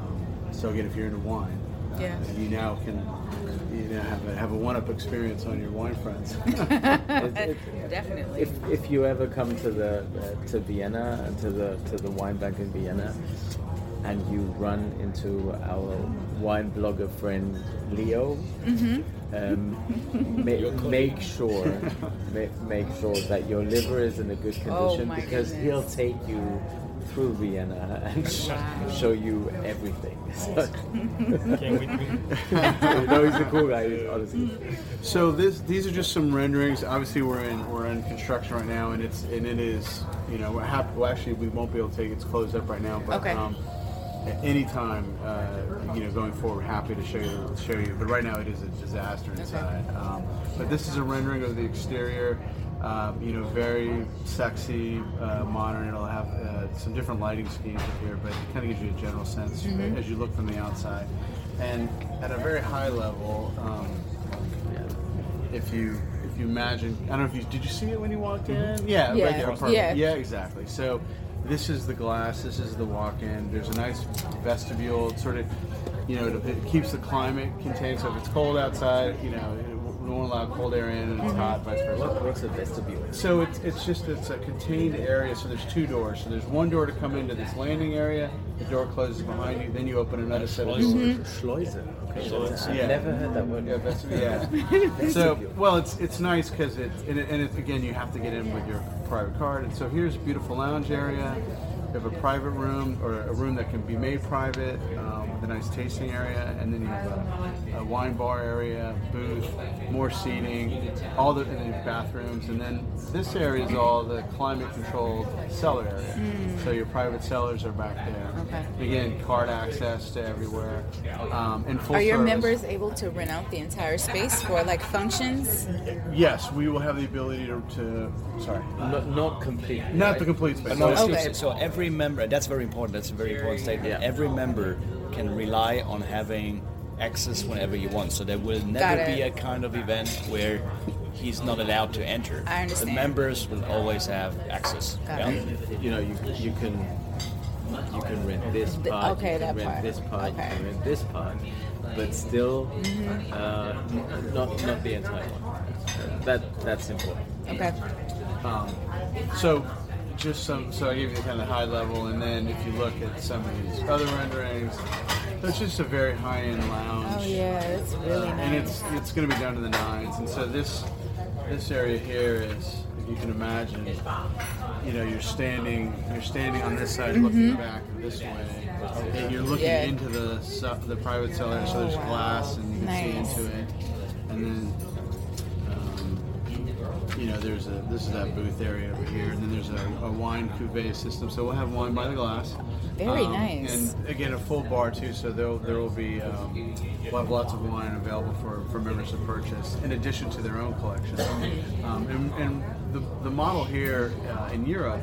Um, 0.00 0.26
so 0.52 0.68
again, 0.70 0.86
if 0.86 0.94
you're 0.94 1.06
into 1.06 1.18
wine, 1.18 1.58
uh, 1.94 2.00
Yeah. 2.00 2.16
you 2.36 2.48
now 2.50 2.76
can 2.84 2.96
you 3.72 3.84
know 3.94 4.00
have 4.02 4.28
a, 4.28 4.34
have 4.36 4.52
a 4.52 4.56
one-up 4.56 4.88
experience 4.90 5.44
on 5.44 5.60
your 5.60 5.70
wine 5.70 5.96
friends. 5.96 6.36
It- 6.46 7.36
it- 7.36 7.90
Definitely. 7.90 8.42
if, 8.42 8.50
if 8.70 8.90
you 8.90 9.06
ever 9.06 9.26
come 9.26 9.56
to 9.60 9.70
the 9.70 10.00
uh, 10.00 10.46
to 10.48 10.60
Vienna 10.60 11.24
and 11.26 11.38
to 11.38 11.50
the 11.50 11.76
to 11.90 11.96
the 11.96 12.10
wine 12.10 12.36
bank 12.36 12.58
in 12.58 12.70
Vienna, 12.70 13.14
and 14.04 14.20
you 14.32 14.40
run 14.58 14.92
into 15.00 15.52
our 15.64 15.96
wine 16.40 16.70
blogger 16.72 17.10
friend 17.18 17.56
Leo, 17.90 18.38
um, 19.34 19.72
ma- 20.44 20.88
make 20.88 21.20
sure 21.20 21.66
ma- 22.32 22.66
make 22.68 22.86
sure 23.00 23.16
that 23.28 23.48
your 23.48 23.62
liver 23.64 23.98
is 24.00 24.18
in 24.18 24.30
a 24.30 24.36
good 24.36 24.56
Oh 24.68 24.88
condition 24.96 25.08
my 25.08 25.16
because 25.16 25.50
goodness. 25.50 25.64
he'll 25.64 25.84
take 25.84 26.16
you 26.28 26.62
through 27.08 27.32
Vienna 27.34 28.02
and 28.14 28.30
sh- 28.30 28.50
show 28.96 29.12
you 29.12 29.50
everything. 29.64 30.16
So, 30.34 30.54
Can 30.92 31.78
we, 31.78 31.86
no, 33.06 33.24
he's 33.24 33.34
a 33.34 33.46
cool 33.50 33.66
guy. 33.68 33.88
he's 33.88 34.06
Honestly, 34.08 34.50
so 35.02 35.32
this 35.32 35.60
these 35.60 35.86
are 35.86 35.90
just 35.90 36.12
some 36.12 36.32
renderings. 36.34 36.84
Obviously, 36.84 37.22
we're 37.22 37.40
in 37.44 37.68
we're 37.70 37.86
in 37.86 38.02
construction 38.04 38.56
right 38.56 38.66
now, 38.66 38.92
and 38.92 39.02
it's 39.02 39.22
and 39.24 39.46
it 39.46 39.58
is 39.58 40.02
you 40.30 40.36
know 40.38 40.52
we're 40.52 40.62
happy. 40.64 40.88
Well, 40.96 41.10
actually, 41.10 41.32
we 41.32 41.48
won't 41.48 41.72
be 41.72 41.78
able 41.78 41.88
to 41.88 41.96
take 41.96 42.12
it's 42.12 42.24
closed 42.24 42.54
up 42.54 42.68
right 42.68 42.82
now, 42.82 43.02
but. 43.06 43.20
Okay. 43.20 43.32
Um, 43.32 43.56
at 44.26 44.42
any 44.44 44.64
time, 44.64 45.16
uh, 45.24 45.94
you 45.94 46.00
know, 46.00 46.10
going 46.10 46.32
forward, 46.32 46.62
happy 46.64 46.94
to 46.94 47.04
show 47.04 47.18
you, 47.18 47.54
show 47.64 47.78
you. 47.78 47.94
But 47.98 48.08
right 48.08 48.24
now, 48.24 48.38
it 48.38 48.48
is 48.48 48.62
a 48.62 48.66
disaster 48.66 49.32
inside. 49.32 49.84
Um, 49.96 50.22
but 50.56 50.68
this 50.68 50.88
is 50.88 50.96
a 50.96 51.02
rendering 51.02 51.42
of 51.44 51.56
the 51.56 51.64
exterior. 51.64 52.38
Um, 52.82 53.20
you 53.20 53.32
know, 53.32 53.42
very 53.48 54.06
sexy, 54.24 54.98
uh, 55.20 55.44
modern. 55.44 55.88
It'll 55.88 56.04
have 56.04 56.26
uh, 56.28 56.72
some 56.76 56.94
different 56.94 57.20
lighting 57.20 57.48
schemes 57.48 57.82
up 57.82 58.00
here, 58.04 58.16
but 58.22 58.30
it 58.30 58.38
kind 58.52 58.58
of 58.58 58.70
gives 58.70 58.80
you 58.80 58.90
a 58.96 59.00
general 59.00 59.24
sense 59.24 59.64
as 59.96 60.08
you 60.08 60.16
look 60.16 60.34
from 60.34 60.46
the 60.46 60.58
outside. 60.58 61.06
And 61.60 61.88
at 62.22 62.30
a 62.30 62.36
very 62.36 62.60
high 62.60 62.88
level, 62.88 63.52
um, 63.58 63.88
if 65.52 65.72
you 65.72 66.00
if 66.24 66.38
you 66.38 66.46
imagine, 66.46 66.96
I 67.06 67.16
don't 67.16 67.20
know 67.20 67.24
if 67.24 67.34
you 67.34 67.42
did 67.50 67.64
you 67.64 67.70
see 67.70 67.90
it 67.90 68.00
when 68.00 68.12
you 68.12 68.18
walked 68.20 68.48
in? 68.48 68.86
Yeah, 68.86 69.12
Yeah, 69.14 69.24
right 69.24 69.58
there, 69.60 69.72
yeah. 69.72 69.92
yeah, 69.94 70.12
exactly. 70.12 70.66
So 70.66 71.00
this 71.48 71.70
is 71.70 71.86
the 71.86 71.94
glass. 71.94 72.42
This 72.42 72.58
is 72.58 72.76
the 72.76 72.84
walk-in. 72.84 73.50
There's 73.50 73.68
a 73.68 73.74
nice 73.74 74.02
vestibule. 74.42 75.10
It 75.10 75.18
sort 75.18 75.38
of, 75.38 75.46
you 76.06 76.16
know, 76.16 76.28
it, 76.28 76.44
it 76.46 76.66
keeps 76.66 76.92
the 76.92 76.98
climate 76.98 77.50
contained. 77.60 78.00
So 78.00 78.10
if 78.12 78.18
it's 78.18 78.28
cold 78.28 78.58
outside, 78.58 79.22
you 79.22 79.30
know, 79.30 79.58
it, 79.58 79.66
we 80.08 80.10
won't 80.10 80.30
allow 80.30 80.46
cold 80.46 80.74
air 80.74 80.90
in, 80.90 81.10
and 81.10 81.20
it's 81.20 81.30
mm-hmm. 81.30 81.38
hot, 81.38 81.60
vice 81.62 81.80
versa. 81.80 82.06
what, 82.06 82.24
what's 82.24 82.42
a 82.42 82.48
vestibule? 82.48 83.02
So 83.12 83.40
it's, 83.40 83.58
it's 83.58 83.84
just 83.84 84.08
it's 84.08 84.30
a 84.30 84.38
contained 84.38 84.96
area. 84.96 85.34
So 85.34 85.48
there's 85.48 85.64
two 85.66 85.86
doors. 85.86 86.22
So 86.22 86.30
there's 86.30 86.44
one 86.44 86.70
door 86.70 86.86
to 86.86 86.92
come 86.92 87.16
into 87.16 87.34
this 87.34 87.54
landing 87.56 87.94
area. 87.94 88.30
The 88.58 88.64
door 88.66 88.86
closes 88.86 89.22
behind 89.22 89.62
you. 89.62 89.72
Then 89.72 89.86
you 89.86 89.98
open 89.98 90.20
another 90.20 90.46
set 90.46 90.68
of 90.68 90.80
doors. 90.80 90.94
Schleuse. 91.40 91.94
Okay, 92.10 92.28
So 92.28 92.40
that's- 92.42 92.62
it's- 92.62 92.68
I've 92.68 92.76
yeah. 92.76 92.86
never 92.86 93.12
heard 93.14 93.34
that 93.34 93.46
word. 93.46 93.66
Yeah, 93.66 93.76
vestibule. 93.78 94.20
Yeah. 94.20 95.08
so 95.08 95.38
well, 95.56 95.76
it's 95.76 95.96
it's 95.98 96.20
nice 96.20 96.50
because 96.50 96.76
it 96.78 96.90
and, 97.08 97.18
it 97.18 97.28
and 97.30 97.42
it, 97.42 97.56
again 97.56 97.82
you 97.82 97.92
have 97.94 98.12
to 98.12 98.18
get 98.18 98.32
in 98.32 98.52
with 98.52 98.66
your 98.68 98.82
private 99.08 99.36
card. 99.38 99.64
And 99.64 99.74
so 99.74 99.88
here's 99.88 100.16
a 100.16 100.18
beautiful 100.20 100.56
lounge 100.56 100.90
area. 100.90 101.34
You 101.88 102.00
have 102.00 102.04
a 102.06 102.10
private 102.20 102.50
room 102.50 102.98
or 103.02 103.22
a 103.22 103.32
room 103.32 103.54
that 103.56 103.70
can 103.70 103.80
be 103.82 103.96
made 103.96 104.22
private. 104.22 104.78
Um, 104.98 105.17
with 105.40 105.50
a 105.50 105.54
nice 105.54 105.68
tasting 105.68 106.10
area, 106.10 106.56
and 106.60 106.72
then 106.72 106.82
you 106.82 106.86
have 106.88 107.06
a, 107.06 107.78
a 107.78 107.84
wine 107.84 108.14
bar 108.14 108.42
area, 108.42 108.94
booth, 109.12 109.46
more 109.90 110.10
seating, 110.10 110.90
all 111.16 111.32
the 111.32 111.42
and 111.44 111.72
bathrooms, 111.84 112.48
and 112.48 112.60
then 112.60 112.84
this 113.12 113.34
area 113.36 113.64
is 113.64 113.74
all 113.74 114.02
the 114.02 114.22
climate-controlled 114.36 115.26
cellar 115.50 115.86
area. 115.88 116.58
So 116.64 116.70
your 116.72 116.86
private 116.86 117.22
cellars 117.22 117.64
are 117.64 117.72
back 117.72 117.96
there. 117.96 118.34
Okay. 118.46 118.86
Again, 118.86 119.20
card 119.24 119.48
access 119.48 120.10
to 120.10 120.24
everywhere, 120.26 120.84
um, 121.30 121.64
and 121.68 121.80
full 121.80 121.96
Are 121.96 122.02
your 122.02 122.16
service. 122.16 122.30
members 122.30 122.64
able 122.64 122.90
to 122.92 123.10
rent 123.10 123.30
out 123.30 123.50
the 123.50 123.58
entire 123.58 123.98
space 123.98 124.42
for 124.42 124.62
like 124.64 124.82
functions? 124.82 125.68
Yes, 126.12 126.50
we 126.52 126.68
will 126.68 126.80
have 126.80 126.96
the 126.96 127.04
ability 127.04 127.46
to. 127.46 127.62
to 127.76 128.12
sorry, 128.40 128.64
Not, 128.78 129.06
not 129.08 129.40
completely. 129.40 129.84
not 129.92 130.10
right? 130.10 130.18
the 130.18 130.24
complete 130.24 130.56
space. 130.56 130.70
But 130.70 130.78
no, 130.78 130.88
Okay. 131.08 131.32
So 131.32 131.52
every 131.52 131.90
member, 131.90 132.26
that's 132.26 132.46
very 132.46 132.64
important. 132.64 132.94
That's 132.94 133.10
a 133.10 133.14
very 133.14 133.34
important 133.34 133.60
statement. 133.60 134.00
Yeah. 134.00 134.06
Every 134.06 134.28
member 134.28 134.78
can 135.12 135.34
rely 135.34 135.80
on 135.80 136.00
having 136.00 136.62
access 137.00 137.44
whenever 137.44 137.76
you 137.76 137.88
want. 137.88 138.12
So 138.12 138.24
there 138.24 138.38
will 138.38 138.64
never 138.66 139.04
be 139.06 139.22
a 139.22 139.30
kind 139.30 139.64
of 139.64 139.74
event 139.76 140.08
where 140.28 140.60
he's 141.12 141.40
not 141.42 141.58
allowed 141.58 141.92
to 141.94 142.04
enter. 142.04 142.44
I 142.46 142.62
understand. 142.62 142.90
The 142.90 142.94
members 142.94 143.48
will 143.48 143.64
always 143.66 144.06
have 144.06 144.38
access. 144.50 144.96
Got 145.06 145.18
yeah? 145.20 145.28
it. 145.30 145.80
you 145.80 145.90
know, 145.90 145.98
you, 146.00 146.16
you 146.36 146.52
can 146.60 146.74
you 147.94 148.00
can 148.02 148.26
rent 148.26 148.52
this 148.52 148.74
The- 148.76 148.90
part, 148.90 149.18
okay, 149.18 149.34
you 149.34 149.38
that 149.40 149.48
can 149.48 149.56
rent 149.58 149.70
part. 149.70 149.82
this 149.82 150.00
part, 150.00 150.32
Okay. 150.32 150.48
you 150.50 150.56
can 150.56 150.64
rent 150.66 150.84
this 150.84 151.02
part, 151.04 151.36
but 151.96 152.14
still 152.14 152.70
uh, 153.32 153.74
not 154.32 154.48
not 154.64 154.82
the 154.82 154.94
entire 154.94 155.28
one. 155.28 156.20
That 156.24 156.60
that's 156.60 156.88
important. 156.90 157.26
Okay. 157.48 157.72
Um, 158.44 158.68
so, 159.36 159.66
just 160.18 160.44
some. 160.44 160.72
So 160.72 160.90
I 160.90 160.94
gave 160.94 161.10
you 161.10 161.16
the 161.16 161.22
kind 161.22 161.40
of 161.40 161.48
high 161.48 161.64
level, 161.64 162.08
and 162.08 162.20
then 162.20 162.48
if 162.48 162.66
you 162.66 162.72
look 162.72 162.92
at 163.02 163.20
some 163.20 163.44
of 163.44 163.62
these 163.62 163.82
other 163.88 164.04
renderings, 164.06 164.76
it's 165.42 165.58
just 165.58 165.78
a 165.80 165.84
very 165.84 166.14
high-end 166.14 166.68
lounge. 166.68 167.06
Oh 167.20 167.24
yeah, 167.24 167.60
it's 167.60 167.94
really 167.94 168.28
Uh, 168.28 168.34
nice. 168.34 168.40
and 168.40 168.54
it's 168.56 168.82
it's 168.92 169.12
going 169.12 169.28
to 169.28 169.34
be 169.34 169.40
down 169.40 169.54
to 169.54 169.60
the 169.60 169.70
nines. 169.70 170.16
And 170.18 170.28
so 170.28 170.44
this 170.46 170.84
this 171.48 171.70
area 171.70 171.98
here 171.98 172.34
is, 172.42 172.76
if 173.02 173.08
you 173.08 173.16
can 173.16 173.30
imagine, 173.30 173.86
you 174.84 174.92
know, 174.92 175.04
you're 175.04 175.20
standing 175.20 175.94
you're 176.12 176.22
standing 176.22 176.62
on 176.62 176.76
this 176.76 176.94
side, 176.96 177.16
looking 177.16 177.54
back 177.54 177.82
this 177.98 178.20
way, 178.20 178.68
and 179.14 179.30
you're 179.32 179.42
looking 179.42 179.64
Mm-hmm. 179.64 179.64
Yeah. 179.64 179.82
into 179.84 180.08
the 180.08 180.84
the 180.86 180.96
private 180.96 181.34
cellar. 181.34 181.64
So 181.66 181.80
there's 181.80 181.94
Oh, 181.94 182.04
glass, 182.06 182.56
and 182.56 182.72
you 182.72 182.78
can 182.78 182.86
Nice. 182.86 183.34
see 183.34 183.40
into 183.42 183.56
it, 183.56 183.68
and 184.30 184.44
then. 184.44 184.74
You 187.18 187.26
know, 187.26 187.36
there's 187.40 187.66
a 187.66 187.70
this 187.90 188.02
is 188.06 188.12
that 188.12 188.32
booth 188.36 188.60
area 188.60 188.92
over 188.92 189.02
here, 189.06 189.32
and 189.32 189.42
then 189.42 189.50
there's 189.50 189.70
a, 189.70 190.06
a 190.06 190.10
wine 190.10 190.48
cuvee 190.50 190.94
system. 190.94 191.28
So 191.28 191.42
we'll 191.42 191.52
have 191.52 191.72
wine 191.72 191.92
by 191.92 192.06
the 192.06 192.14
glass. 192.14 192.54
Very 192.96 193.24
Um, 193.24 193.32
nice. 193.32 193.92
And 193.94 194.06
again, 194.08 194.34
a 194.34 194.38
full 194.38 194.62
bar 194.62 194.92
too. 194.92 195.12
So 195.12 195.32
there 195.32 195.58
there 195.58 195.78
will 195.78 195.90
be 195.90 196.22
um, 196.22 196.74
we'll 197.10 197.20
have 197.20 197.28
lots 197.30 197.52
of 197.52 197.68
wine 197.68 197.96
available 197.96 198.34
for, 198.34 198.64
for 198.70 198.78
members 198.78 199.10
to 199.10 199.16
purchase 199.18 199.76
in 199.82 199.92
addition 199.92 200.30
to 200.30 200.42
their 200.42 200.58
own 200.58 200.74
collection. 200.74 201.18
Um, 201.84 202.06
and 202.08 202.32
and 202.34 202.64
the, 202.92 203.00
the 203.24 203.30
model 203.30 203.64
here 203.64 204.12
uh, 204.30 204.50
in 204.52 204.64
Europe 204.64 205.02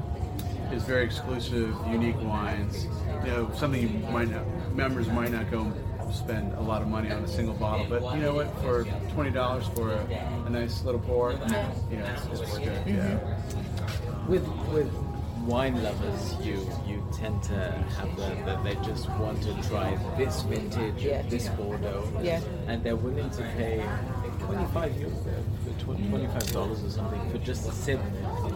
is 0.72 0.82
very 0.84 1.04
exclusive, 1.04 1.76
unique 1.90 2.20
wines. 2.22 2.86
You 3.26 3.30
know, 3.30 3.50
something 3.54 3.82
you 3.82 3.90
might 4.10 4.30
not 4.30 4.46
members 4.74 5.06
might 5.08 5.32
not 5.32 5.50
go 5.50 5.70
spend 6.12 6.52
a 6.54 6.60
lot 6.60 6.82
of 6.82 6.88
money 6.88 7.10
on 7.10 7.22
a 7.24 7.28
single 7.28 7.54
bottle, 7.54 7.86
but 7.88 8.02
you 8.14 8.22
know 8.22 8.34
what? 8.34 8.54
For 8.62 8.84
twenty 9.12 9.30
dollars 9.30 9.66
for 9.74 9.92
a, 9.92 10.44
a 10.46 10.50
nice 10.50 10.84
little 10.84 11.00
pour, 11.00 11.32
you 11.32 11.38
know, 11.38 11.72
it's, 11.90 12.40
it's 12.40 12.58
good. 12.58 12.82
Yeah. 12.86 13.18
Mm-hmm. 13.18 14.30
With 14.30 14.46
with 14.72 14.92
wine 15.46 15.82
lovers, 15.82 16.36
you 16.40 16.54
you 16.86 17.02
tend 17.12 17.42
to 17.44 17.54
have 17.98 18.14
the 18.16 18.28
that 18.46 18.62
they 18.62 18.74
just 18.86 19.08
want 19.10 19.42
to 19.42 19.54
try 19.68 19.98
this 20.16 20.42
vintage, 20.42 21.02
Yeah. 21.02 21.22
this 21.22 21.48
Bordeaux, 21.48 22.06
Yeah. 22.22 22.40
and 22.68 22.82
they're 22.84 22.96
willing 22.96 23.30
to 23.30 23.42
pay 23.56 23.82
twenty 24.46 24.66
five 24.72 24.92
twenty 25.80 26.26
five 26.28 26.52
dollars 26.52 26.82
or 26.84 26.90
something 26.90 27.30
for 27.30 27.38
just 27.38 27.68
a 27.68 27.72
sip, 27.72 28.00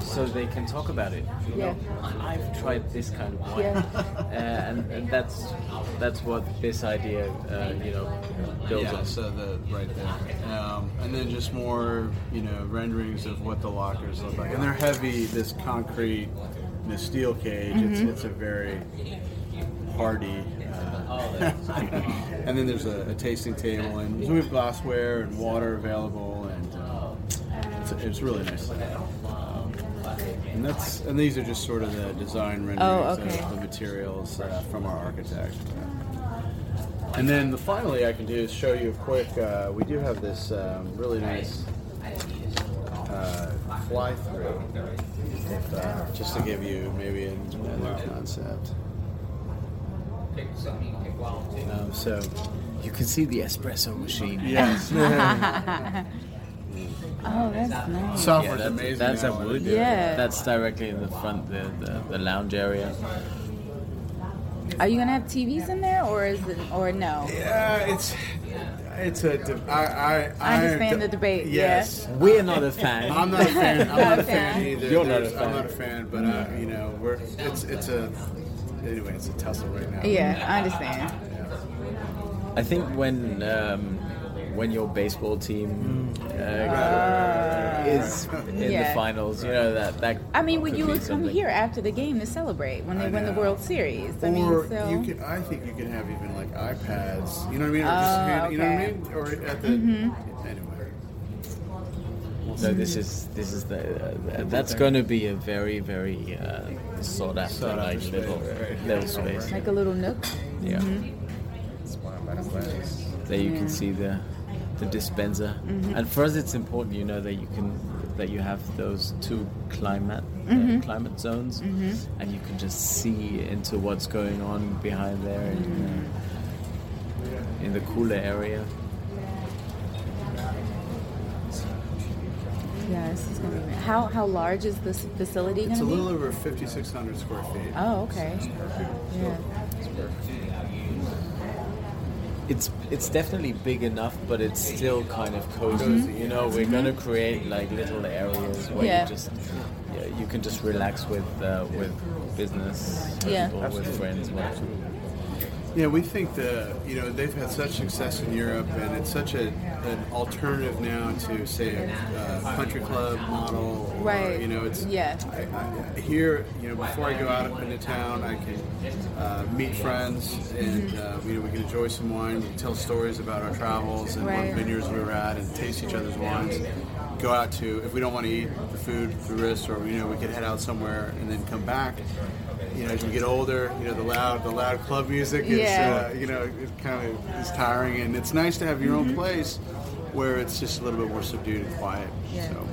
so 0.00 0.24
they 0.26 0.46
can 0.46 0.66
talk 0.66 0.88
about 0.88 1.12
it. 1.12 1.24
You 1.48 1.54
Yeah. 1.56 1.72
know, 1.72 1.76
I've 2.20 2.58
tried 2.60 2.88
this 2.92 3.10
kind 3.10 3.34
of 3.34 3.40
wine, 3.40 3.58
Yeah. 3.60 3.82
uh, 3.94 4.22
and, 4.32 4.90
and 4.92 5.10
that's 5.10 5.46
that's 5.98 6.22
what 6.22 6.44
this 6.60 6.84
idea, 6.84 7.30
uh, 7.50 7.72
you 7.84 7.90
know, 7.92 8.20
builds 8.68 8.92
Yeah, 8.92 8.98
on. 8.98 9.04
so 9.04 9.30
the 9.30 9.58
right 9.72 9.88
there, 9.94 10.58
um, 10.58 10.90
and 11.00 11.14
then 11.14 11.28
just 11.30 11.52
more, 11.52 12.08
you 12.32 12.42
know, 12.42 12.64
renderings 12.68 13.26
of 13.26 13.42
what 13.44 13.60
the 13.60 13.70
lockers 13.70 14.22
look 14.22 14.36
like, 14.38 14.52
and 14.52 14.62
they're 14.62 14.72
heavy. 14.72 15.24
This 15.26 15.52
concrete, 15.64 16.28
this 16.86 17.02
steel 17.02 17.34
cage. 17.34 17.76
It's 17.76 18.00
it's 18.00 18.24
a 18.24 18.28
very 18.28 18.80
hardy. 19.96 20.44
And 22.46 22.56
then 22.56 22.66
there's 22.66 22.86
a, 22.86 23.08
a 23.10 23.14
tasting 23.14 23.54
table, 23.56 23.98
and 23.98 24.20
we 24.20 24.36
have 24.36 24.50
glassware 24.50 25.22
and 25.22 25.36
water 25.36 25.74
available, 25.74 26.44
and 26.44 26.74
uh, 26.76 27.14
it's, 27.80 27.92
it's 28.04 28.22
really 28.22 28.44
nice. 28.44 28.70
Um, 28.70 29.72
and 30.52 30.64
that's 30.64 31.00
and 31.00 31.18
these 31.18 31.36
are 31.36 31.42
just 31.42 31.64
sort 31.64 31.82
of 31.82 31.92
the 31.96 32.12
design 32.24 32.64
renderings 32.66 32.80
Oh, 32.80 33.16
okay. 33.20 33.38
of 33.40 33.50
the 33.50 33.56
materials 33.56 34.40
uh, 34.40 34.62
from 34.70 34.86
our 34.86 34.96
architect. 34.96 35.56
And 37.16 37.28
then 37.28 37.50
the 37.50 37.58
finally 37.58 38.06
I 38.06 38.12
can 38.12 38.26
do 38.26 38.34
is 38.34 38.52
show 38.52 38.74
you 38.74 38.90
a 38.90 38.94
quick. 38.94 39.26
Uh, 39.36 39.70
we 39.74 39.82
do 39.84 39.98
have 39.98 40.20
this 40.20 40.52
um, 40.52 40.88
really 40.96 41.18
nice 41.18 41.64
uh, 43.08 43.50
fly 43.88 44.14
through, 44.14 44.62
uh, 45.76 46.12
just 46.12 46.36
to 46.36 46.42
give 46.42 46.62
you 46.62 46.92
maybe 46.96 47.24
another 47.26 48.00
concept. 48.06 48.70
Um, 50.38 51.92
so 51.92 52.20
You 52.82 52.90
can 52.90 53.04
see 53.06 53.24
the 53.24 53.40
espresso 53.40 53.96
machine. 53.98 54.40
yes, 54.44 54.92
Oh, 57.28 57.50
that's 57.50 57.88
nice. 57.88 58.22
software's 58.24 58.58
that's, 58.58 58.70
amazing. 58.70 58.98
that's 58.98 59.22
a 59.24 59.32
wood. 59.32 59.62
Yeah. 59.62 60.14
That's 60.14 60.42
directly 60.44 60.90
in 60.90 61.00
the 61.00 61.08
front, 61.08 61.48
the, 61.48 61.70
the, 61.84 62.02
the 62.10 62.18
lounge 62.18 62.54
area. 62.54 62.94
Are 64.78 64.86
you 64.86 64.98
gonna 64.98 65.10
have 65.12 65.22
TVs 65.24 65.68
in 65.68 65.80
there, 65.80 66.04
or 66.04 66.26
is 66.26 66.40
it, 66.46 66.58
or 66.72 66.92
no? 66.92 67.26
Yeah, 67.32 67.78
it's 67.94 68.14
it's 68.96 69.24
a. 69.24 69.38
De- 69.38 69.62
I 69.72 69.84
I 69.84 70.32
I 70.40 70.56
understand 70.56 71.00
the 71.02 71.08
debate, 71.08 71.46
yeah. 71.46 71.78
Yes, 71.78 72.06
We're 72.18 72.42
not 72.42 72.62
a 72.62 72.70
fan. 72.72 73.10
I'm 73.10 73.30
not 73.30 73.42
a 73.42 73.44
fan. 73.46 73.88
I'm 73.90 73.96
not 73.96 74.18
a 74.18 74.22
fan 74.34 74.54
fan. 74.54 74.66
either. 74.66 74.88
You're 74.88 75.04
not 75.04 75.18
a 75.22 75.28
There's- 75.28 75.36
I'm 75.42 75.52
not 75.52 75.64
a 75.66 75.68
fan, 75.68 76.08
but 76.10 76.24
uh, 76.24 76.46
you 76.58 76.66
know, 76.66 76.90
we're 77.00 77.14
it's 77.38 77.62
it's 77.64 77.88
a 77.88 78.10
anyway. 78.86 79.14
It's 79.14 79.28
a 79.28 79.32
tussle 79.34 79.68
right 79.68 79.90
now. 79.90 80.02
Yeah, 80.04 80.44
I 80.48 80.58
understand. 80.62 81.12
I 82.56 82.62
think 82.62 82.84
when 82.96 83.42
um, 83.42 83.98
when 84.56 84.70
your 84.70 84.88
baseball 84.88 85.36
team 85.36 86.14
uh, 86.38 87.84
is 87.86 88.24
in 88.48 88.72
the 88.72 88.90
finals, 88.94 89.44
you 89.44 89.52
know 89.52 89.74
that 89.74 89.98
that. 89.98 90.16
I 90.32 90.40
mean, 90.42 90.62
when 90.62 90.72
could 90.72 90.78
you 90.78 90.86
would 90.86 90.98
come 91.00 91.06
something. 91.06 91.30
here 91.30 91.48
after 91.48 91.80
the 91.82 91.90
game 91.90 92.18
to 92.20 92.26
celebrate 92.26 92.84
when 92.84 92.98
they 92.98 93.08
win 93.10 93.24
the. 93.26 93.32
World 93.36 93.60
Series. 93.60 94.14
I 94.24 94.28
or 94.28 94.30
mean, 94.30 94.68
so 94.70 94.88
you 94.88 95.02
could, 95.04 95.20
I 95.22 95.42
think 95.42 95.66
you 95.66 95.72
could 95.74 95.88
have 95.88 96.08
even 96.10 96.34
like 96.34 96.50
iPads. 96.54 97.52
You 97.52 97.58
know 97.58 97.66
what 97.66 97.76
I 97.76 97.78
mean? 97.78 97.82
Or 97.82 98.00
just 98.00 98.18
Oh, 98.18 98.24
hand, 98.24 98.52
you 98.52 98.58
know 98.58 98.64
what 98.64 98.72
I 98.72 98.86
mean? 98.86 99.06
Or 99.14 99.48
at 99.50 99.60
the 99.62 99.68
Mm-hmm. 99.68 100.46
anyway. 100.46 100.65
So 102.56 102.72
this 102.72 102.96
is 102.96 103.26
this 103.34 103.52
is 103.52 103.64
the 103.64 103.80
uh, 104.40 104.44
that's 104.48 104.74
going 104.74 104.94
to 104.94 105.02
be 105.02 105.26
a 105.26 105.34
very 105.34 105.80
very 105.80 106.38
uh, 106.38 106.62
sought 107.02 107.36
after 107.38 107.54
Sought 107.54 107.78
like 107.78 108.00
space, 108.00 108.12
little 108.12 108.38
right. 108.38 108.86
little 108.86 109.06
space. 109.08 109.52
like 109.52 109.66
a 109.66 109.72
little 109.72 109.94
nook. 109.94 110.16
Yeah. 110.62 110.78
Mm-hmm. 110.80 111.12
There 113.26 113.38
you 113.40 113.52
can 113.52 113.68
see 113.68 113.90
the 113.92 114.18
the 114.78 114.86
dispenser, 114.86 115.54
Mm-hmm. 115.66 115.94
and 115.96 116.06
for 116.08 116.24
us 116.24 116.34
it's 116.36 116.54
important, 116.54 116.94
you 116.96 117.04
know, 117.04 117.20
that 117.20 117.34
you 117.34 117.46
can 117.54 117.72
that 118.16 118.28
you 118.30 118.40
have 118.40 118.60
those 118.76 119.12
two 119.20 119.46
climate 119.70 120.24
Mm-hmm. 120.46 120.78
uh, 120.78 120.80
climate 120.82 121.18
zones, 121.20 121.60
and 121.60 122.30
you 122.32 122.38
can 122.46 122.56
just 122.58 122.80
see 123.02 123.40
into 123.40 123.78
what's 123.78 124.06
going 124.06 124.40
on 124.42 124.74
behind 124.82 125.22
there 125.26 125.50
in, 125.52 126.08
uh, 127.34 127.64
in 127.64 127.72
the 127.72 127.80
cooler 127.80 128.16
area. 128.16 128.64
Yeah, 132.88 133.08
this 133.10 133.26
is 133.30 133.38
gonna 133.38 133.60
be. 133.60 133.72
How 133.72 134.02
how 134.06 134.26
large 134.26 134.64
is 134.64 134.76
this 134.80 135.06
facility 135.16 135.62
It's 135.62 135.80
gonna 135.80 135.82
a 135.84 135.86
be? 135.86 135.90
little 136.02 136.08
over 136.08 136.30
5,600 136.32 137.18
square 137.18 137.42
feet. 137.52 137.72
Oh, 137.76 138.02
okay. 138.02 138.38
Yeah. 139.20 139.36
It's 142.48 142.70
it's 142.92 143.08
definitely 143.08 143.52
big 143.54 143.82
enough, 143.82 144.16
but 144.28 144.40
it's 144.40 144.60
still 144.60 145.02
kind 145.06 145.34
of 145.34 145.42
cozy. 145.56 146.12
You 146.12 146.28
know, 146.28 146.46
we're 146.48 146.64
gonna 146.70 146.92
create 146.92 147.46
like 147.46 147.68
little 147.72 148.06
areas 148.06 148.70
where 148.70 148.84
Yeah. 148.86 149.02
you 149.02 149.08
just 149.08 149.30
yeah, 149.94 150.06
you 150.20 150.26
can 150.26 150.42
just 150.42 150.62
relax 150.62 151.06
with 151.08 151.26
uh, 151.42 151.66
with 151.76 151.92
business 152.36 153.16
Yeah. 153.26 153.48
people, 153.48 153.68
with 153.70 153.96
friends. 153.98 154.30
whatever. 154.30 154.62
Yeah, 155.76 155.88
we 155.88 156.00
think 156.00 156.34
the 156.34 156.74
you 156.86 156.96
know 156.98 157.10
they've 157.12 157.34
had 157.34 157.50
such 157.50 157.72
success 157.72 158.22
in 158.22 158.32
Europe, 158.32 158.66
and 158.70 158.96
it's 158.96 159.10
such 159.12 159.34
a, 159.34 159.48
an 159.48 160.06
alternative 160.10 160.80
now 160.80 161.12
to 161.26 161.46
say 161.46 161.74
a 161.74 161.92
uh, 162.18 162.56
country 162.56 162.80
club 162.80 163.20
model. 163.28 163.92
Or, 163.98 164.02
Right. 164.06 164.40
You 164.40 164.48
know, 164.48 164.64
it's 164.64 164.86
Yeah. 164.86 165.18
I, 165.32 165.42
I, 165.96 166.00
here. 166.00 166.46
You 166.62 166.70
know, 166.70 166.76
before 166.76 167.04
I 167.04 167.12
go 167.18 167.28
out 167.28 167.62
into 167.62 167.76
town, 167.76 168.22
I 168.22 168.36
can 168.36 168.58
uh, 169.18 169.44
meet 169.52 169.76
friends, 169.76 170.32
and 170.52 170.96
uh, 170.98 171.18
you 171.26 171.34
know 171.34 171.40
we 171.42 171.50
can 171.50 171.62
enjoy 171.64 171.88
some 171.88 172.08
wine. 172.08 172.36
We 172.40 172.48
can 172.48 172.56
tell 172.56 172.74
stories 172.74 173.18
about 173.18 173.42
our 173.42 173.54
travels 173.54 174.16
and 174.16 174.26
Right. 174.26 174.46
what 174.48 174.54
vineyards 174.56 174.88
we 174.88 174.98
were 174.98 175.12
at, 175.12 175.36
and 175.36 175.54
taste 175.54 175.84
each 175.84 175.92
other's 175.92 176.16
wines. 176.16 176.56
Go 177.18 177.32
out 177.34 177.52
to 177.52 177.82
if 177.84 177.92
we 177.92 178.00
don't 178.00 178.14
want 178.14 178.24
to 178.24 178.32
eat 178.32 178.48
the 178.72 178.78
food 178.78 179.12
through 179.20 179.36
wrist, 179.36 179.68
or 179.68 179.86
you 179.86 179.98
know 179.98 180.06
we 180.06 180.16
could 180.16 180.30
head 180.30 180.42
out 180.44 180.58
somewhere 180.58 181.12
and 181.20 181.30
then 181.30 181.44
come 181.46 181.66
back. 181.66 181.98
You 182.76 182.84
know, 182.84 182.90
as 182.90 183.02
you 183.02 183.10
get 183.10 183.22
older, 183.22 183.72
you 183.80 183.86
know 183.86 183.94
the 183.94 184.02
loud, 184.02 184.44
the 184.44 184.50
loud 184.50 184.80
club 184.80 185.08
music 185.08 185.46
is, 185.46 185.58
Yeah. 185.60 186.10
uh, 186.10 186.14
you 186.14 186.26
know, 186.26 186.42
it 186.42 186.70
kind 186.82 187.06
of 187.08 187.40
is 187.40 187.50
tiring, 187.52 188.00
and 188.02 188.14
it's 188.14 188.34
nice 188.34 188.58
to 188.58 188.66
have 188.66 188.82
your 188.82 188.96
Mm-hmm. 188.98 189.10
own 189.10 189.14
place 189.14 189.56
where 190.12 190.36
it's 190.36 190.60
just 190.60 190.80
a 190.80 190.84
little 190.84 191.00
bit 191.00 191.08
more 191.08 191.22
subdued 191.22 191.64
and 191.66 191.74
quiet. 191.76 192.08
Yeah. 192.32 192.48
So 192.50 192.66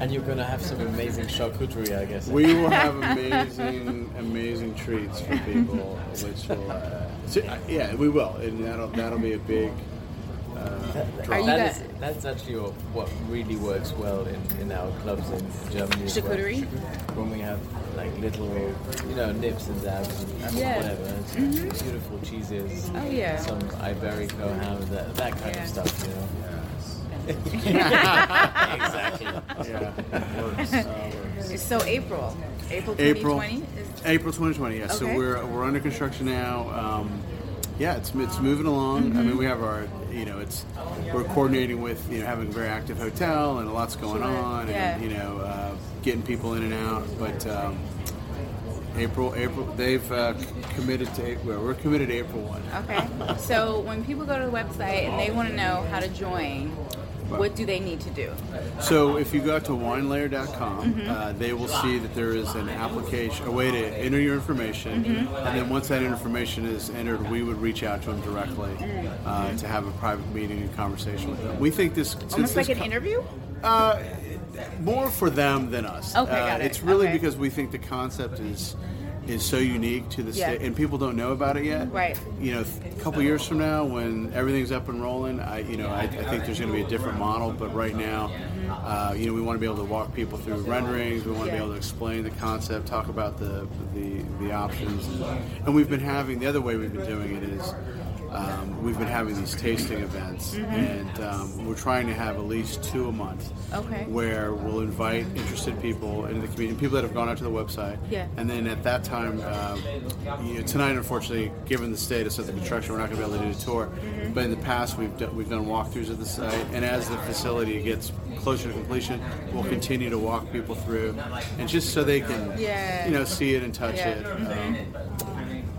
And 0.00 0.12
you're 0.12 0.22
gonna 0.22 0.44
have 0.44 0.62
some 0.62 0.80
amazing 0.80 1.26
charcuterie, 1.26 1.98
I 1.98 2.04
guess. 2.04 2.28
we 2.28 2.54
will 2.54 2.70
have 2.70 2.94
amazing, 3.02 4.08
amazing 4.18 4.74
treats 4.76 5.20
for 5.20 5.36
people, 5.38 5.98
which 6.22 6.48
will, 6.48 6.70
uh, 6.70 7.06
so, 7.26 7.40
uh, 7.42 7.58
yeah, 7.68 7.92
we 7.96 8.08
will, 8.08 8.36
and 8.36 8.64
that'll 8.64 8.88
that'll 8.88 9.18
be 9.18 9.32
a 9.32 9.38
big. 9.38 9.72
Uh. 10.58 11.32
Are 11.32 11.40
you 11.40 11.46
That 11.46 11.58
guys- 11.58 11.76
is- 11.78 11.82
that's 12.00 12.24
actually 12.24 12.54
what 12.92 13.08
really 13.28 13.56
works 13.56 13.92
well 13.92 14.24
in, 14.26 14.40
in 14.60 14.72
our 14.72 14.90
clubs 15.02 15.28
in 15.30 15.44
Germany. 15.70 16.04
as 16.04 16.20
well. 16.22 16.36
When 17.16 17.30
we 17.30 17.40
have 17.40 17.58
like 17.96 18.16
little, 18.18 18.48
you 19.08 19.14
know, 19.16 19.32
nips 19.32 19.66
and 19.66 19.82
dabs 19.82 20.22
and, 20.22 20.42
and 20.44 20.56
Yeah. 20.56 20.76
whatever. 20.76 21.14
It's 21.66 21.82
Beautiful 21.82 22.18
cheeses. 22.20 22.90
Oh, 22.94 23.08
yeah. 23.10 23.36
Some 23.40 23.60
Iberico 23.60 24.58
ham, 24.60 24.80
that, 24.90 25.14
that 25.16 25.32
kind 25.40 25.54
Yeah. 25.56 25.62
of 25.62 25.68
stuff, 25.68 26.06
you 26.06 26.14
know. 26.14 26.28
exactly. 27.28 29.26
yeah, 29.26 29.92
it 30.12 30.44
works. 30.44 30.72
Uh, 30.72 31.10
works. 31.36 31.62
So 31.68 31.82
April, 31.82 32.36
April 32.70 32.96
April, 32.98 33.40
2020 33.40 33.56
is 33.56 33.62
April 34.06 34.32
2020. 34.32 34.78
Yeah. 34.78 34.86
So 34.88 35.06
we're 35.06 35.44
we're 35.46 35.64
under 35.64 35.80
construction 35.80 36.26
now. 36.26 36.68
Um, 36.70 37.10
yeah, 37.78 37.96
it's 37.96 38.12
it's 38.14 38.38
moving 38.40 38.66
along. 38.66 39.16
I 39.16 39.22
mean, 39.22 39.36
we 39.36 39.44
have 39.44 39.62
our 39.62 39.86
you 40.10 40.24
know 40.24 40.38
it's 40.38 40.64
we're 41.12 41.24
coordinating 41.24 41.80
with 41.80 42.10
you 42.12 42.20
know 42.20 42.26
having 42.26 42.48
a 42.48 42.52
very 42.52 42.68
active 42.68 42.98
hotel 42.98 43.58
and 43.58 43.68
a 43.68 43.72
lots 43.72 43.96
going 43.96 44.22
Sure, 44.22 44.36
on 44.36 44.68
yeah. 44.68 44.94
and 44.96 45.02
you 45.04 45.10
know 45.16 45.38
uh, 45.38 45.74
getting 46.02 46.22
people 46.22 46.54
in 46.54 46.64
and 46.64 46.74
out. 46.74 47.06
But 47.18 47.46
um, 47.46 47.78
April, 48.96 49.32
April, 49.36 49.64
they've 49.76 50.10
uh, 50.10 50.34
committed 50.74 51.12
to 51.14 51.24
April. 51.24 51.62
We're 51.62 51.74
committed 51.74 52.08
to 52.08 52.14
April 52.14 52.42
one. 52.42 52.62
okay. 52.84 53.06
So 53.38 53.80
when 53.80 54.04
people 54.04 54.24
go 54.24 54.38
to 54.38 54.44
the 54.46 54.50
website 54.50 55.08
and 55.08 55.18
they 55.20 55.30
want 55.30 55.48
to 55.50 55.54
know 55.54 55.86
how 55.90 56.00
to 56.00 56.08
join, 56.08 56.74
what 57.28 57.54
do 57.54 57.66
they 57.66 57.78
need 57.80 58.00
to 58.00 58.10
do? 58.10 58.32
So 58.80 59.16
if 59.18 59.34
you 59.34 59.40
go 59.40 59.56
out 59.56 59.64
to 59.66 59.72
winelair.com, 59.72 60.78
Mm-hmm. 60.78 61.10
uh, 61.10 61.32
they 61.32 61.52
will 61.52 61.68
see 61.68 61.98
that 61.98 62.14
there 62.14 62.32
is 62.32 62.54
an 62.54 62.68
application, 62.68 63.46
a 63.46 63.50
way 63.50 63.70
to 63.70 63.86
enter 63.98 64.20
your 64.20 64.34
information, 64.34 65.04
Mm-hmm. 65.04 65.34
and 65.46 65.58
then 65.58 65.68
once 65.68 65.88
that 65.88 66.02
information 66.02 66.64
is 66.64 66.90
entered, 66.90 67.28
we 67.30 67.42
would 67.42 67.60
reach 67.60 67.82
out 67.82 68.02
to 68.02 68.10
them 68.12 68.20
directly 68.22 68.76
uh, 69.26 69.56
to 69.56 69.66
have 69.68 69.86
a 69.86 69.90
private 69.92 70.26
meeting 70.32 70.60
and 70.62 70.74
conversation 70.76 71.30
with 71.30 71.42
them. 71.42 71.58
We 71.58 71.70
think 71.70 71.94
this 71.94 72.14
Almost 72.32 72.56
like 72.56 72.66
this 72.66 72.68
an 72.70 72.78
co- 72.78 72.84
interview. 72.84 73.22
Uh, 73.62 74.00
more 74.80 75.10
for 75.10 75.30
them 75.30 75.70
than 75.70 75.84
us. 75.84 76.14
Okay, 76.16 76.30
Uh, 76.30 76.46
got 76.46 76.60
it. 76.60 76.64
It's 76.66 76.82
really 76.82 77.06
Okay. 77.08 77.14
because 77.18 77.36
we 77.36 77.50
think 77.50 77.70
the 77.72 77.78
concept 77.78 78.38
is 78.40 78.76
is 79.28 79.44
so 79.44 79.58
unique 79.58 80.08
to 80.10 80.22
the 80.22 80.32
Yeah. 80.32 80.46
state, 80.54 80.62
and 80.62 80.74
people 80.74 80.98
don't 80.98 81.16
know 81.16 81.32
about 81.32 81.56
it 81.56 81.64
yet. 81.64 81.92
Right. 81.92 82.18
You 82.40 82.52
know, 82.54 82.64
a 82.98 83.00
couple 83.02 83.22
years 83.22 83.46
from 83.46 83.58
now, 83.58 83.84
when 83.84 84.32
everything's 84.34 84.72
up 84.72 84.88
and 84.88 85.02
rolling, 85.02 85.38
I 85.40 85.58
you 85.60 85.76
know 85.76 85.88
I, 85.88 86.02
I 86.02 86.06
think 86.08 86.46
there's 86.46 86.58
going 86.58 86.70
to 86.72 86.76
be 86.76 86.82
a 86.82 86.88
different 86.88 87.18
model. 87.18 87.52
But 87.52 87.74
right 87.74 87.94
now, 87.94 88.30
uh, 88.70 89.14
you 89.16 89.26
know, 89.26 89.34
we 89.34 89.40
want 89.42 89.56
to 89.56 89.60
be 89.60 89.66
able 89.66 89.76
to 89.76 89.84
walk 89.84 90.14
people 90.14 90.38
through 90.38 90.56
renderings. 90.62 91.24
We 91.24 91.32
want 91.32 91.44
to 91.44 91.48
Yeah. 91.48 91.58
be 91.58 91.58
able 91.64 91.72
to 91.72 91.76
explain 91.76 92.22
the 92.24 92.30
concept, 92.30 92.86
talk 92.86 93.08
about 93.08 93.38
the 93.38 93.66
the, 93.94 94.22
the 94.40 94.52
options, 94.52 95.06
and 95.66 95.74
we've 95.74 95.90
been 95.90 96.00
having 96.00 96.38
the 96.38 96.46
other 96.46 96.60
way 96.60 96.76
we've 96.76 96.92
been 96.92 97.06
doing 97.06 97.36
it 97.36 97.42
is. 97.42 97.74
Um, 98.30 98.82
we've 98.82 98.98
been 98.98 99.08
having 99.08 99.34
these 99.36 99.54
tasting 99.54 99.98
events, 100.00 100.54
Mm-hmm. 100.54 100.74
and 100.74 101.20
um, 101.20 101.66
we're 101.66 101.74
trying 101.74 102.06
to 102.08 102.14
have 102.14 102.36
at 102.36 102.44
least 102.44 102.82
two 102.84 103.08
a 103.08 103.12
month 103.12 103.52
Okay. 103.72 104.04
where 104.04 104.52
we'll 104.52 104.80
invite 104.80 105.24
interested 105.34 105.80
people 105.80 106.26
into 106.26 106.40
the 106.42 106.48
community, 106.48 106.78
people 106.80 106.94
that 106.96 107.04
have 107.04 107.14
gone 107.14 107.28
out 107.28 107.38
to 107.38 107.44
the 107.44 107.50
website. 107.50 107.98
Yeah. 108.10 108.26
And 108.36 108.48
then 108.48 108.66
at 108.66 108.82
that 108.82 109.04
time, 109.04 109.40
um, 109.42 109.82
you 110.46 110.54
know, 110.54 110.62
tonight, 110.66 110.90
unfortunately, 110.96 111.52
given 111.66 111.90
the 111.90 111.96
status 111.96 112.38
of 112.38 112.46
the 112.46 112.52
construction, 112.52 112.92
we're 112.92 112.98
not 113.00 113.10
going 113.10 113.20
to 113.22 113.26
be 113.28 113.34
able 113.34 113.42
to 113.44 113.52
do 113.52 113.58
a 113.58 113.62
tour. 113.64 113.86
Mm-hmm. 113.86 114.32
But 114.34 114.44
in 114.44 114.50
the 114.50 114.56
past, 114.58 114.98
we've 114.98 115.16
done, 115.16 115.34
we've 115.34 115.48
done 115.48 115.66
walkthroughs 115.66 116.10
of 116.10 116.18
the 116.18 116.26
site, 116.26 116.66
and 116.72 116.84
as 116.84 117.08
the 117.08 117.16
facility 117.18 117.82
gets 117.82 118.12
closer 118.40 118.68
to 118.68 118.74
completion, 118.74 119.20
we'll 119.52 119.64
continue 119.64 120.10
to 120.10 120.18
walk 120.18 120.50
people 120.52 120.74
through, 120.74 121.16
and 121.58 121.68
just 121.68 121.92
so 121.94 122.04
they 122.04 122.20
can, 122.20 122.54
Yeah. 122.58 123.06
you 123.06 123.12
know, 123.12 123.24
see 123.24 123.54
it 123.54 123.62
and 123.62 123.72
touch 123.74 123.96
Yeah. 123.96 124.08
it. 124.10 124.26
Um, 124.26 124.76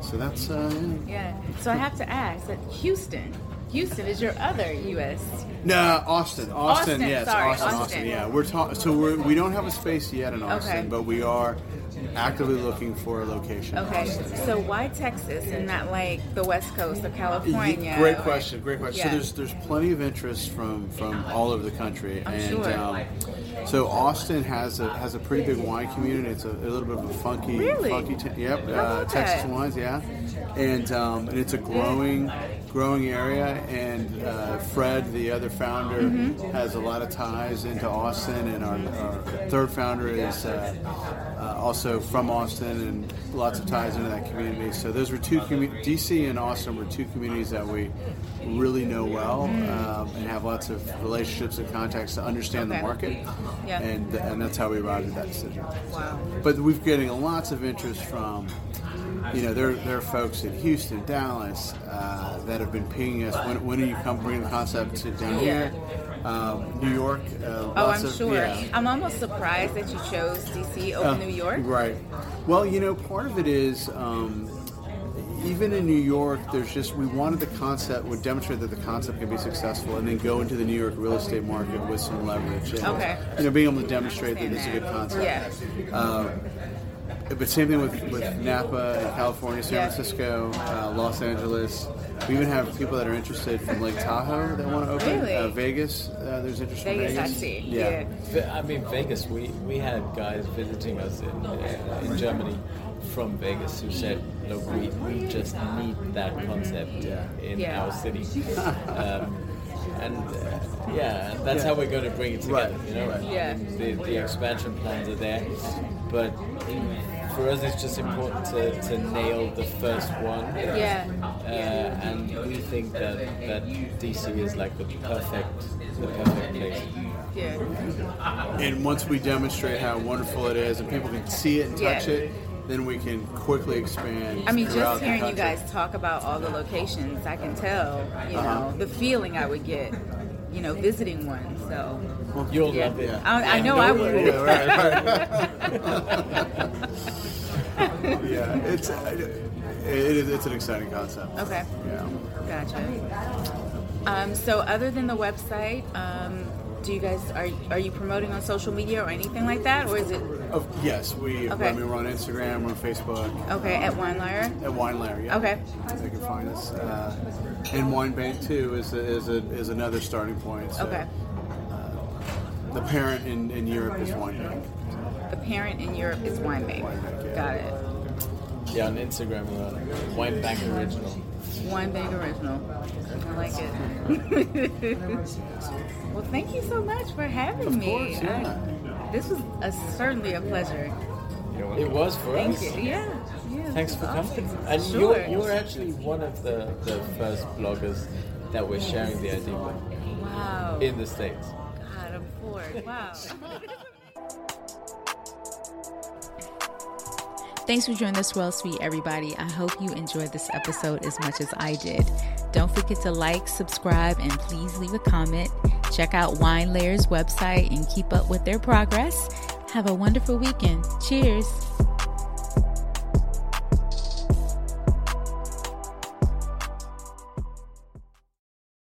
so 0.10 0.18
that's 0.18 0.50
uh, 0.50 0.72
yeah. 1.08 1.36
Yeah. 1.38 1.42
So 1.62 1.72
I 1.72 1.76
have 1.76 1.96
to 1.98 2.10
ask 2.10 2.48
that 2.48 2.60
Houston. 2.72 3.34
Houston 3.72 4.08
is 4.08 4.20
your 4.20 4.34
other 4.40 4.74
U.S. 4.74 5.24
No, 5.64 6.04
Austin. 6.08 6.52
Austin, 6.52 6.52
Austin, 6.54 7.02
yes, 7.02 7.26
sorry, 7.28 7.52
Austin, 7.52 7.68
Austin, 7.68 7.82
Austin. 7.82 8.06
Yeah, 8.08 8.28
we're 8.28 8.44
talking. 8.44 8.74
So 8.74 8.98
we're, 8.98 9.16
we 9.18 9.36
don't 9.36 9.52
have 9.52 9.68
a 9.68 9.72
space 9.72 10.12
yet 10.12 10.34
in 10.34 10.42
Austin, 10.42 10.78
Okay. 10.80 10.88
but 10.88 11.04
we 11.04 11.22
are 11.22 11.56
actively 12.16 12.56
looking 12.56 12.96
for 12.96 13.22
a 13.22 13.26
location. 13.26 13.78
Okay. 13.78 14.06
So 14.46 14.58
why 14.60 14.88
Texas 14.88 15.46
and 15.48 15.68
not 15.68 15.92
like 15.92 16.20
the 16.34 16.44
West 16.44 16.74
Coast 16.76 17.04
of 17.04 17.14
California? 17.16 17.96
Great 18.00 18.18
question. 18.18 18.60
Great 18.62 18.80
question. 18.80 19.00
Yeah. 19.00 19.12
So 19.12 19.12
there's 19.12 19.32
there's 19.34 19.54
plenty 19.68 19.92
of 19.92 20.02
interest 20.02 20.50
from 20.50 20.90
from 20.90 21.24
all 21.26 21.52
over 21.52 21.62
the 21.62 21.72
country, 21.78 22.24
I'm 22.26 22.34
and 22.34 22.50
sure. 22.50 22.74
um, 22.80 23.06
so 23.66 23.88
Austin 23.88 24.44
has 24.44 24.80
a 24.80 24.90
has 24.98 25.16
a 25.16 25.20
pretty 25.20 25.44
big 25.46 25.58
wine 25.64 25.92
community. 25.94 26.30
It's 26.30 26.46
a, 26.46 26.50
a 26.50 26.70
little 26.70 26.86
bit 26.86 26.98
of 26.98 27.10
a 27.10 27.14
funky, 27.16 27.58
Really? 27.58 27.90
funky. 27.90 28.16
T- 28.16 28.42
yep, 28.42 28.68
uh, 28.68 29.06
Texas 29.06 29.46
wines. 29.50 29.76
Yeah, 29.76 30.02
and 30.56 30.92
um, 30.92 31.28
and 31.30 31.38
it's 31.40 31.54
a 31.54 31.58
growing 31.58 32.32
growing 32.70 33.10
area. 33.10 33.56
And 33.68 34.24
uh, 34.24 34.58
Fred, 34.60 35.12
the 35.14 35.32
other 35.32 35.50
founder, 35.50 36.00
Mm-hmm. 36.00 36.52
has 36.52 36.76
a 36.76 36.80
lot 36.80 37.02
of 37.02 37.10
ties 37.10 37.66
into 37.66 37.88
Austin, 37.90 38.48
and 38.48 38.64
our, 38.64 38.78
our 38.78 39.22
third 39.50 39.70
founder 39.72 40.08
is. 40.08 40.46
Uh, 40.46 40.76
uh, 41.40 41.56
also 41.60 42.00
from 42.00 42.30
Austin 42.30 42.82
and 42.88 43.14
lots 43.34 43.60
of 43.60 43.66
ties 43.66 43.96
into 43.96 44.10
that 44.10 44.30
community. 44.30 44.72
So 44.74 44.92
those 44.92 45.10
were 45.12 45.18
two 45.18 45.40
commu- 45.42 45.84
DC 45.86 46.30
and 46.30 46.38
Austin 46.38 46.76
were 46.76 46.86
two 46.86 47.06
communities 47.06 47.50
that 47.52 47.66
we 47.66 47.90
really 48.46 48.86
know 48.86 49.06
well 49.06 49.44
um, 49.44 50.10
and 50.16 50.26
have 50.28 50.44
lots 50.44 50.70
of 50.70 50.86
relationships 51.02 51.58
and 51.58 51.72
contacts 51.72 52.16
to 52.16 52.24
understand 52.24 52.72
Okay. 52.72 52.80
the 52.82 52.84
market. 52.86 53.28
Yeah. 53.68 53.82
And 53.82 54.14
and 54.16 54.42
that's 54.42 54.58
how 54.58 54.70
we 54.70 54.80
arrived 54.80 55.10
at 55.10 55.16
that 55.16 55.28
decision. 55.28 55.64
Wow. 55.92 56.20
But 56.44 56.60
we're 56.60 56.78
getting 56.78 57.10
lots 57.22 57.52
of 57.52 57.64
interest 57.64 58.04
from. 58.04 58.48
You 59.34 59.42
know, 59.44 59.54
there, 59.54 59.74
there 59.74 59.98
are 59.98 60.02
folks 60.02 60.44
in 60.44 60.54
Houston, 60.60 61.06
Dallas, 61.06 61.74
uh, 61.90 62.40
that 62.46 62.60
have 62.60 62.72
been 62.72 62.88
pinging 62.90 63.24
us. 63.26 63.36
When, 63.46 63.64
when 63.66 63.82
are 63.82 63.86
you 63.86 63.96
come 64.04 64.18
bring 64.18 64.42
the 64.42 64.50
concept 64.50 64.96
to 64.98 65.12
down 65.12 65.40
here? 65.40 65.72
Um, 66.24 66.80
New 66.82 66.94
York. 66.94 67.22
Uh, 67.44 67.72
Oh, 67.76 67.88
I'm 67.92 68.06
of- 68.06 68.14
sure. 68.16 68.34
yeah. 68.34 68.68
I'm 68.74 68.88
almost 68.88 69.20
surprised 69.20 69.76
that 69.76 69.88
you 69.90 69.98
chose 70.12 70.40
DC 70.50 70.94
over 70.96 71.10
Uh, 71.10 71.18
New 71.18 71.28
York. 71.30 71.60
Right. 71.64 71.96
Well, 72.48 72.66
you 72.66 72.80
know, 72.80 72.96
part 72.96 73.28
of 73.28 73.38
it 73.38 73.48
is 73.48 73.90
um, 73.90 74.50
even 75.46 75.72
in 75.72 75.86
New 75.86 75.94
York, 75.94 76.40
there's 76.52 76.74
just 76.74 76.96
we 76.98 77.06
wanted 77.06 77.40
the 77.40 77.46
concept 77.58 78.06
would 78.06 78.22
demonstrate 78.22 78.60
that 78.60 78.70
the 78.72 78.76
concept 78.78 79.20
can 79.20 79.30
be 79.30 79.38
successful, 79.38 79.98
and 79.98 80.08
then 80.08 80.18
go 80.18 80.42
into 80.42 80.56
the 80.56 80.66
New 80.66 80.78
York 80.78 80.96
real 80.98 81.16
estate 81.16 81.44
market 81.44 81.80
with 81.88 82.02
some 82.02 82.26
leverage. 82.26 82.72
And, 82.74 82.84
Okay. 82.86 83.18
You 83.38 83.44
know, 83.46 83.52
being 83.52 83.70
able 83.72 83.82
to 83.82 83.88
demonstrate 83.88 84.36
that 84.40 84.52
it's 84.52 84.66
a 84.66 84.72
good 84.72 84.84
concept. 84.84 85.24
Yeah. 85.24 85.98
Um, 85.98 86.32
but 87.38 87.48
same 87.48 87.68
thing 87.68 87.80
with, 87.82 88.02
with 88.12 88.38
Napa 88.42 89.00
and 89.00 89.16
California, 89.16 89.62
San 89.64 89.90
Francisco, 89.92 90.52
uh, 90.54 90.94
Los 90.96 91.22
Angeles. 91.22 91.88
We 92.28 92.36
even 92.36 92.48
have 92.48 92.78
people 92.78 92.98
that 92.98 93.08
are 93.08 93.14
interested 93.14 93.62
from 93.62 93.82
Lake 93.82 93.96
Tahoe 93.98 94.56
that 94.58 94.68
want 94.68 94.86
to 94.86 94.92
open. 94.92 95.20
Really? 95.22 95.36
Uh, 95.36 95.48
Vegas, 95.50 96.10
uh, 96.10 96.42
there's 96.44 96.60
interest 96.60 96.84
from 96.84 96.98
Vegas, 96.98 97.14
Vegas. 97.14 97.32
I 97.32 97.34
see. 97.34 97.60
Yeah. 97.60 98.06
Yeah. 98.34 98.54
I 98.58 98.62
mean, 98.64 98.84
Vegas. 98.90 99.28
We, 99.28 99.48
we 99.66 99.78
had 99.78 100.04
guys 100.16 100.46
visiting 100.48 101.00
us 101.00 101.22
in 101.22 101.30
uh, 101.46 102.02
in 102.04 102.18
Germany 102.18 102.58
from 103.14 103.38
Vegas 103.38 103.80
who 103.82 103.90
said, 103.92 104.22
"Look, 104.50 104.66
we, 104.74 104.90
we 104.90 105.28
just 105.28 105.56
need 105.78 105.96
that 106.14 106.34
concept 106.46 106.92
in 107.42 107.60
Yeah. 107.60 107.84
our 107.86 107.92
city." 107.94 108.24
um, 108.88 109.46
and 110.02 110.18
uh, 110.18 110.94
yeah, 110.94 111.36
that's 111.44 111.64
how 111.64 111.74
we're 111.74 111.90
going 111.90 112.04
to 112.04 112.10
bring 112.12 112.34
it 112.34 112.42
together. 112.42 112.76
Right. 112.78 112.88
You 112.90 112.96
know, 112.96 113.10
Right. 113.10 113.24
Yeah. 113.24 113.54
the, 113.54 113.94
the 113.94 114.22
expansion 114.24 114.76
plans 114.80 115.08
are 115.08 115.16
there, 115.16 115.46
but 116.12 116.32
for 117.40 117.50
us, 117.50 117.64
it's 117.64 117.82
just 117.82 117.98
important 117.98 118.46
to, 118.48 118.82
to 118.82 118.98
nail 119.12 119.50
the 119.52 119.64
first 119.64 120.12
one. 120.20 120.44
Yeah. 120.56 121.08
Uh, 121.22 121.48
and 121.48 122.30
we 122.48 122.56
think 122.56 122.92
that, 122.94 123.18
that 123.48 123.66
DC 124.00 124.38
is 124.38 124.56
like 124.56 124.78
the 124.78 124.86
perfect 124.86 125.80
the 126.00 126.08
perfect 126.08 126.54
place. 126.56 126.82
Yeah. 127.36 128.60
And 128.60 128.84
once 128.84 129.06
we 129.06 129.20
demonstrate 129.20 129.80
how 129.80 129.98
wonderful 130.00 130.48
it 130.48 130.58
is, 130.58 130.80
and 130.80 130.90
people 130.90 131.10
can 131.10 131.28
see 131.28 131.62
it 131.62 131.68
and 131.68 131.78
touch 131.78 132.08
Yeah. 132.08 132.14
it, 132.16 132.32
then 132.68 132.86
we 132.86 132.98
can 132.98 133.26
quickly 133.28 133.78
expand. 133.78 134.44
I 134.48 134.52
mean, 134.52 134.66
just 134.68 135.02
hearing 135.02 135.26
you 135.26 135.34
guys 135.34 135.70
talk 135.72 135.94
about 135.94 136.24
all 136.24 136.40
the 136.40 136.50
locations, 136.50 137.26
I 137.26 137.36
can 137.38 137.56
tell, 137.56 137.98
you 138.30 138.38
Uh-huh. 138.38 138.72
know, 138.72 138.78
the 138.78 138.88
feeling 138.88 139.38
I 139.38 139.46
would 139.48 139.66
get, 139.66 139.94
you 140.52 140.62
know, 140.62 140.74
visiting 140.74 141.26
one. 141.26 141.56
So, 141.68 142.00
You'll 142.52 142.74
yeah. 142.74 142.88
love 142.88 143.00
it. 143.00 143.10
Yeah. 143.10 143.22
I, 143.26 143.58
I 143.58 143.62
know 143.62 143.78
I 143.78 143.92
would. 143.92 144.26
Yeah, 144.26 144.36
right, 144.42 144.68
right. 144.68 145.50
yeah, 148.30 148.56
it's 148.66 148.90
it 148.90 150.18
is 150.18 150.30
it's 150.30 150.46
an 150.46 150.54
exciting 150.54 150.92
concept. 150.92 151.38
Okay. 151.40 151.64
Yeah. 151.88 152.10
Gotcha. 152.48 153.60
Um, 154.06 154.34
so, 154.36 154.60
other 154.60 154.92
than 154.92 155.08
the 155.08 155.16
website, 155.16 155.84
um, 155.96 156.46
do 156.84 156.94
you 156.94 157.00
guys 157.00 157.20
are 157.32 157.50
are 157.70 157.80
you 157.80 157.92
promoting 157.92 158.32
on 158.32 158.42
social 158.42 158.74
media 158.74 159.04
or 159.04 159.10
anything 159.10 159.46
like 159.46 159.64
that, 159.64 159.88
or 159.88 159.98
is 159.98 160.12
it 160.12 160.22
Of, 160.52 160.66
yes, 160.84 161.14
we. 161.16 161.50
Okay. 161.52 161.70
I 161.70 161.74
mean, 161.74 161.90
we're 161.90 161.98
on 161.98 162.06
Instagram, 162.06 162.62
we're 162.64 162.70
on 162.70 162.76
Facebook, 162.76 163.52
okay 163.52 163.76
at 163.76 163.94
WineLair? 163.94 164.46
at 164.64 164.72
WineLair. 164.72 165.26
Yeah. 165.26 165.38
Okay. 165.38 165.62
They 165.96 166.10
can 166.10 166.20
find 166.22 166.50
us. 166.50 166.72
Uh, 166.72 167.16
and 167.74 167.92
Wine 167.92 168.14
Bank 168.14 168.42
too 168.42 168.76
is 168.76 168.94
a, 168.94 169.00
is 169.00 169.28
a, 169.28 169.38
is 169.52 169.70
another 169.70 170.00
starting 170.02 170.40
point. 170.42 170.74
So, 170.74 170.86
Okay. 170.88 171.06
The 172.80 172.86
parent 172.88 173.28
in, 173.28 173.52
in 173.52 173.68
Europe 173.68 174.00
is 174.00 174.14
Wine 174.14 174.38
Bank. 174.38 174.64
The 175.32 175.38
parent 175.38 175.82
in 175.82 175.96
Europe 175.96 176.24
is 176.24 176.40
Wine 176.40 176.66
Bank. 176.66 176.82
Wine 176.86 177.02
Bank, 177.02 177.22
yeah. 177.26 177.36
Got 177.36 177.56
it. 177.56 177.74
Yeah, 178.74 178.88
on 178.88 178.96
Instagram, 178.96 179.46
uh, 179.52 180.16
Wine 180.16 180.42
Bank 180.42 180.62
Original. 180.64 181.22
Wine 181.66 181.92
Bank 181.92 182.14
Original. 182.14 182.62
I 183.28 183.32
like 183.36 183.52
it. 183.58 184.72
well, 186.14 186.24
thank 186.32 186.56
you 186.56 186.62
so 186.64 186.82
much 186.82 187.12
for 187.16 187.24
having 187.24 187.68
Of 187.68 187.76
me. 187.78 187.86
course, 187.86 188.22
yeah. 188.24 188.58
I- 188.66 189.12
this 189.12 189.28
was 189.28 189.40
a, 189.62 189.72
certainly 189.98 190.34
a 190.34 190.42
pleasure. 190.42 190.90
It 191.78 191.92
was 191.92 192.16
for 192.16 192.34
Thank 192.36 192.56
us. 192.56 192.64
you. 192.78 192.82
Yeah. 192.84 193.14
yeah 193.52 193.72
Thanks 193.74 193.94
for 193.96 194.06
awesome. 194.06 194.48
coming. 194.48 194.68
And 194.68 194.82
Sure. 194.82 195.18
you're, 195.18 195.28
you're 195.28 195.52
actually 195.52 195.92
one 195.94 196.22
of 196.22 196.44
the, 196.44 196.74
the 196.84 197.00
first 197.18 197.46
bloggers 197.58 198.08
that 198.54 198.66
we're 198.70 198.80
sharing 198.80 199.20
the 199.22 199.32
idea 199.32 199.54
with 199.58 199.76
Wow. 200.22 200.78
in 200.82 200.98
the 200.98 201.06
States. 201.06 201.48
God, 202.60 202.86
Wow. 202.86 203.14
Thanks 207.68 207.86
for 207.86 207.94
joining 207.94 208.16
the 208.16 208.24
Swirl 208.24 208.52
Suite, 208.52 208.80
everybody. 208.82 209.36
I 209.38 209.44
hope 209.44 209.80
you 209.80 209.92
enjoyed 209.94 210.34
this 210.34 210.50
episode 210.54 211.06
as 211.06 211.20
much 211.20 211.40
as 211.40 211.54
I 211.58 211.76
did. 211.76 212.04
Don't 212.52 212.74
forget 212.74 213.00
to 213.02 213.12
like, 213.12 213.48
subscribe, 213.48 214.18
and 214.20 214.32
please 214.32 214.76
leave 214.80 214.94
a 214.94 215.00
comment. 215.00 215.52
Check 215.94 216.16
out 216.16 216.36
WineLair's 216.36 217.08
website 217.08 217.70
and 217.70 217.88
keep 217.94 218.12
up 218.12 218.28
with 218.28 218.44
their 218.44 218.58
progress. 218.58 219.30
Have 219.72 219.88
a 219.88 219.94
wonderful 219.94 220.38
weekend. 220.38 220.84
Cheers. 221.08 221.46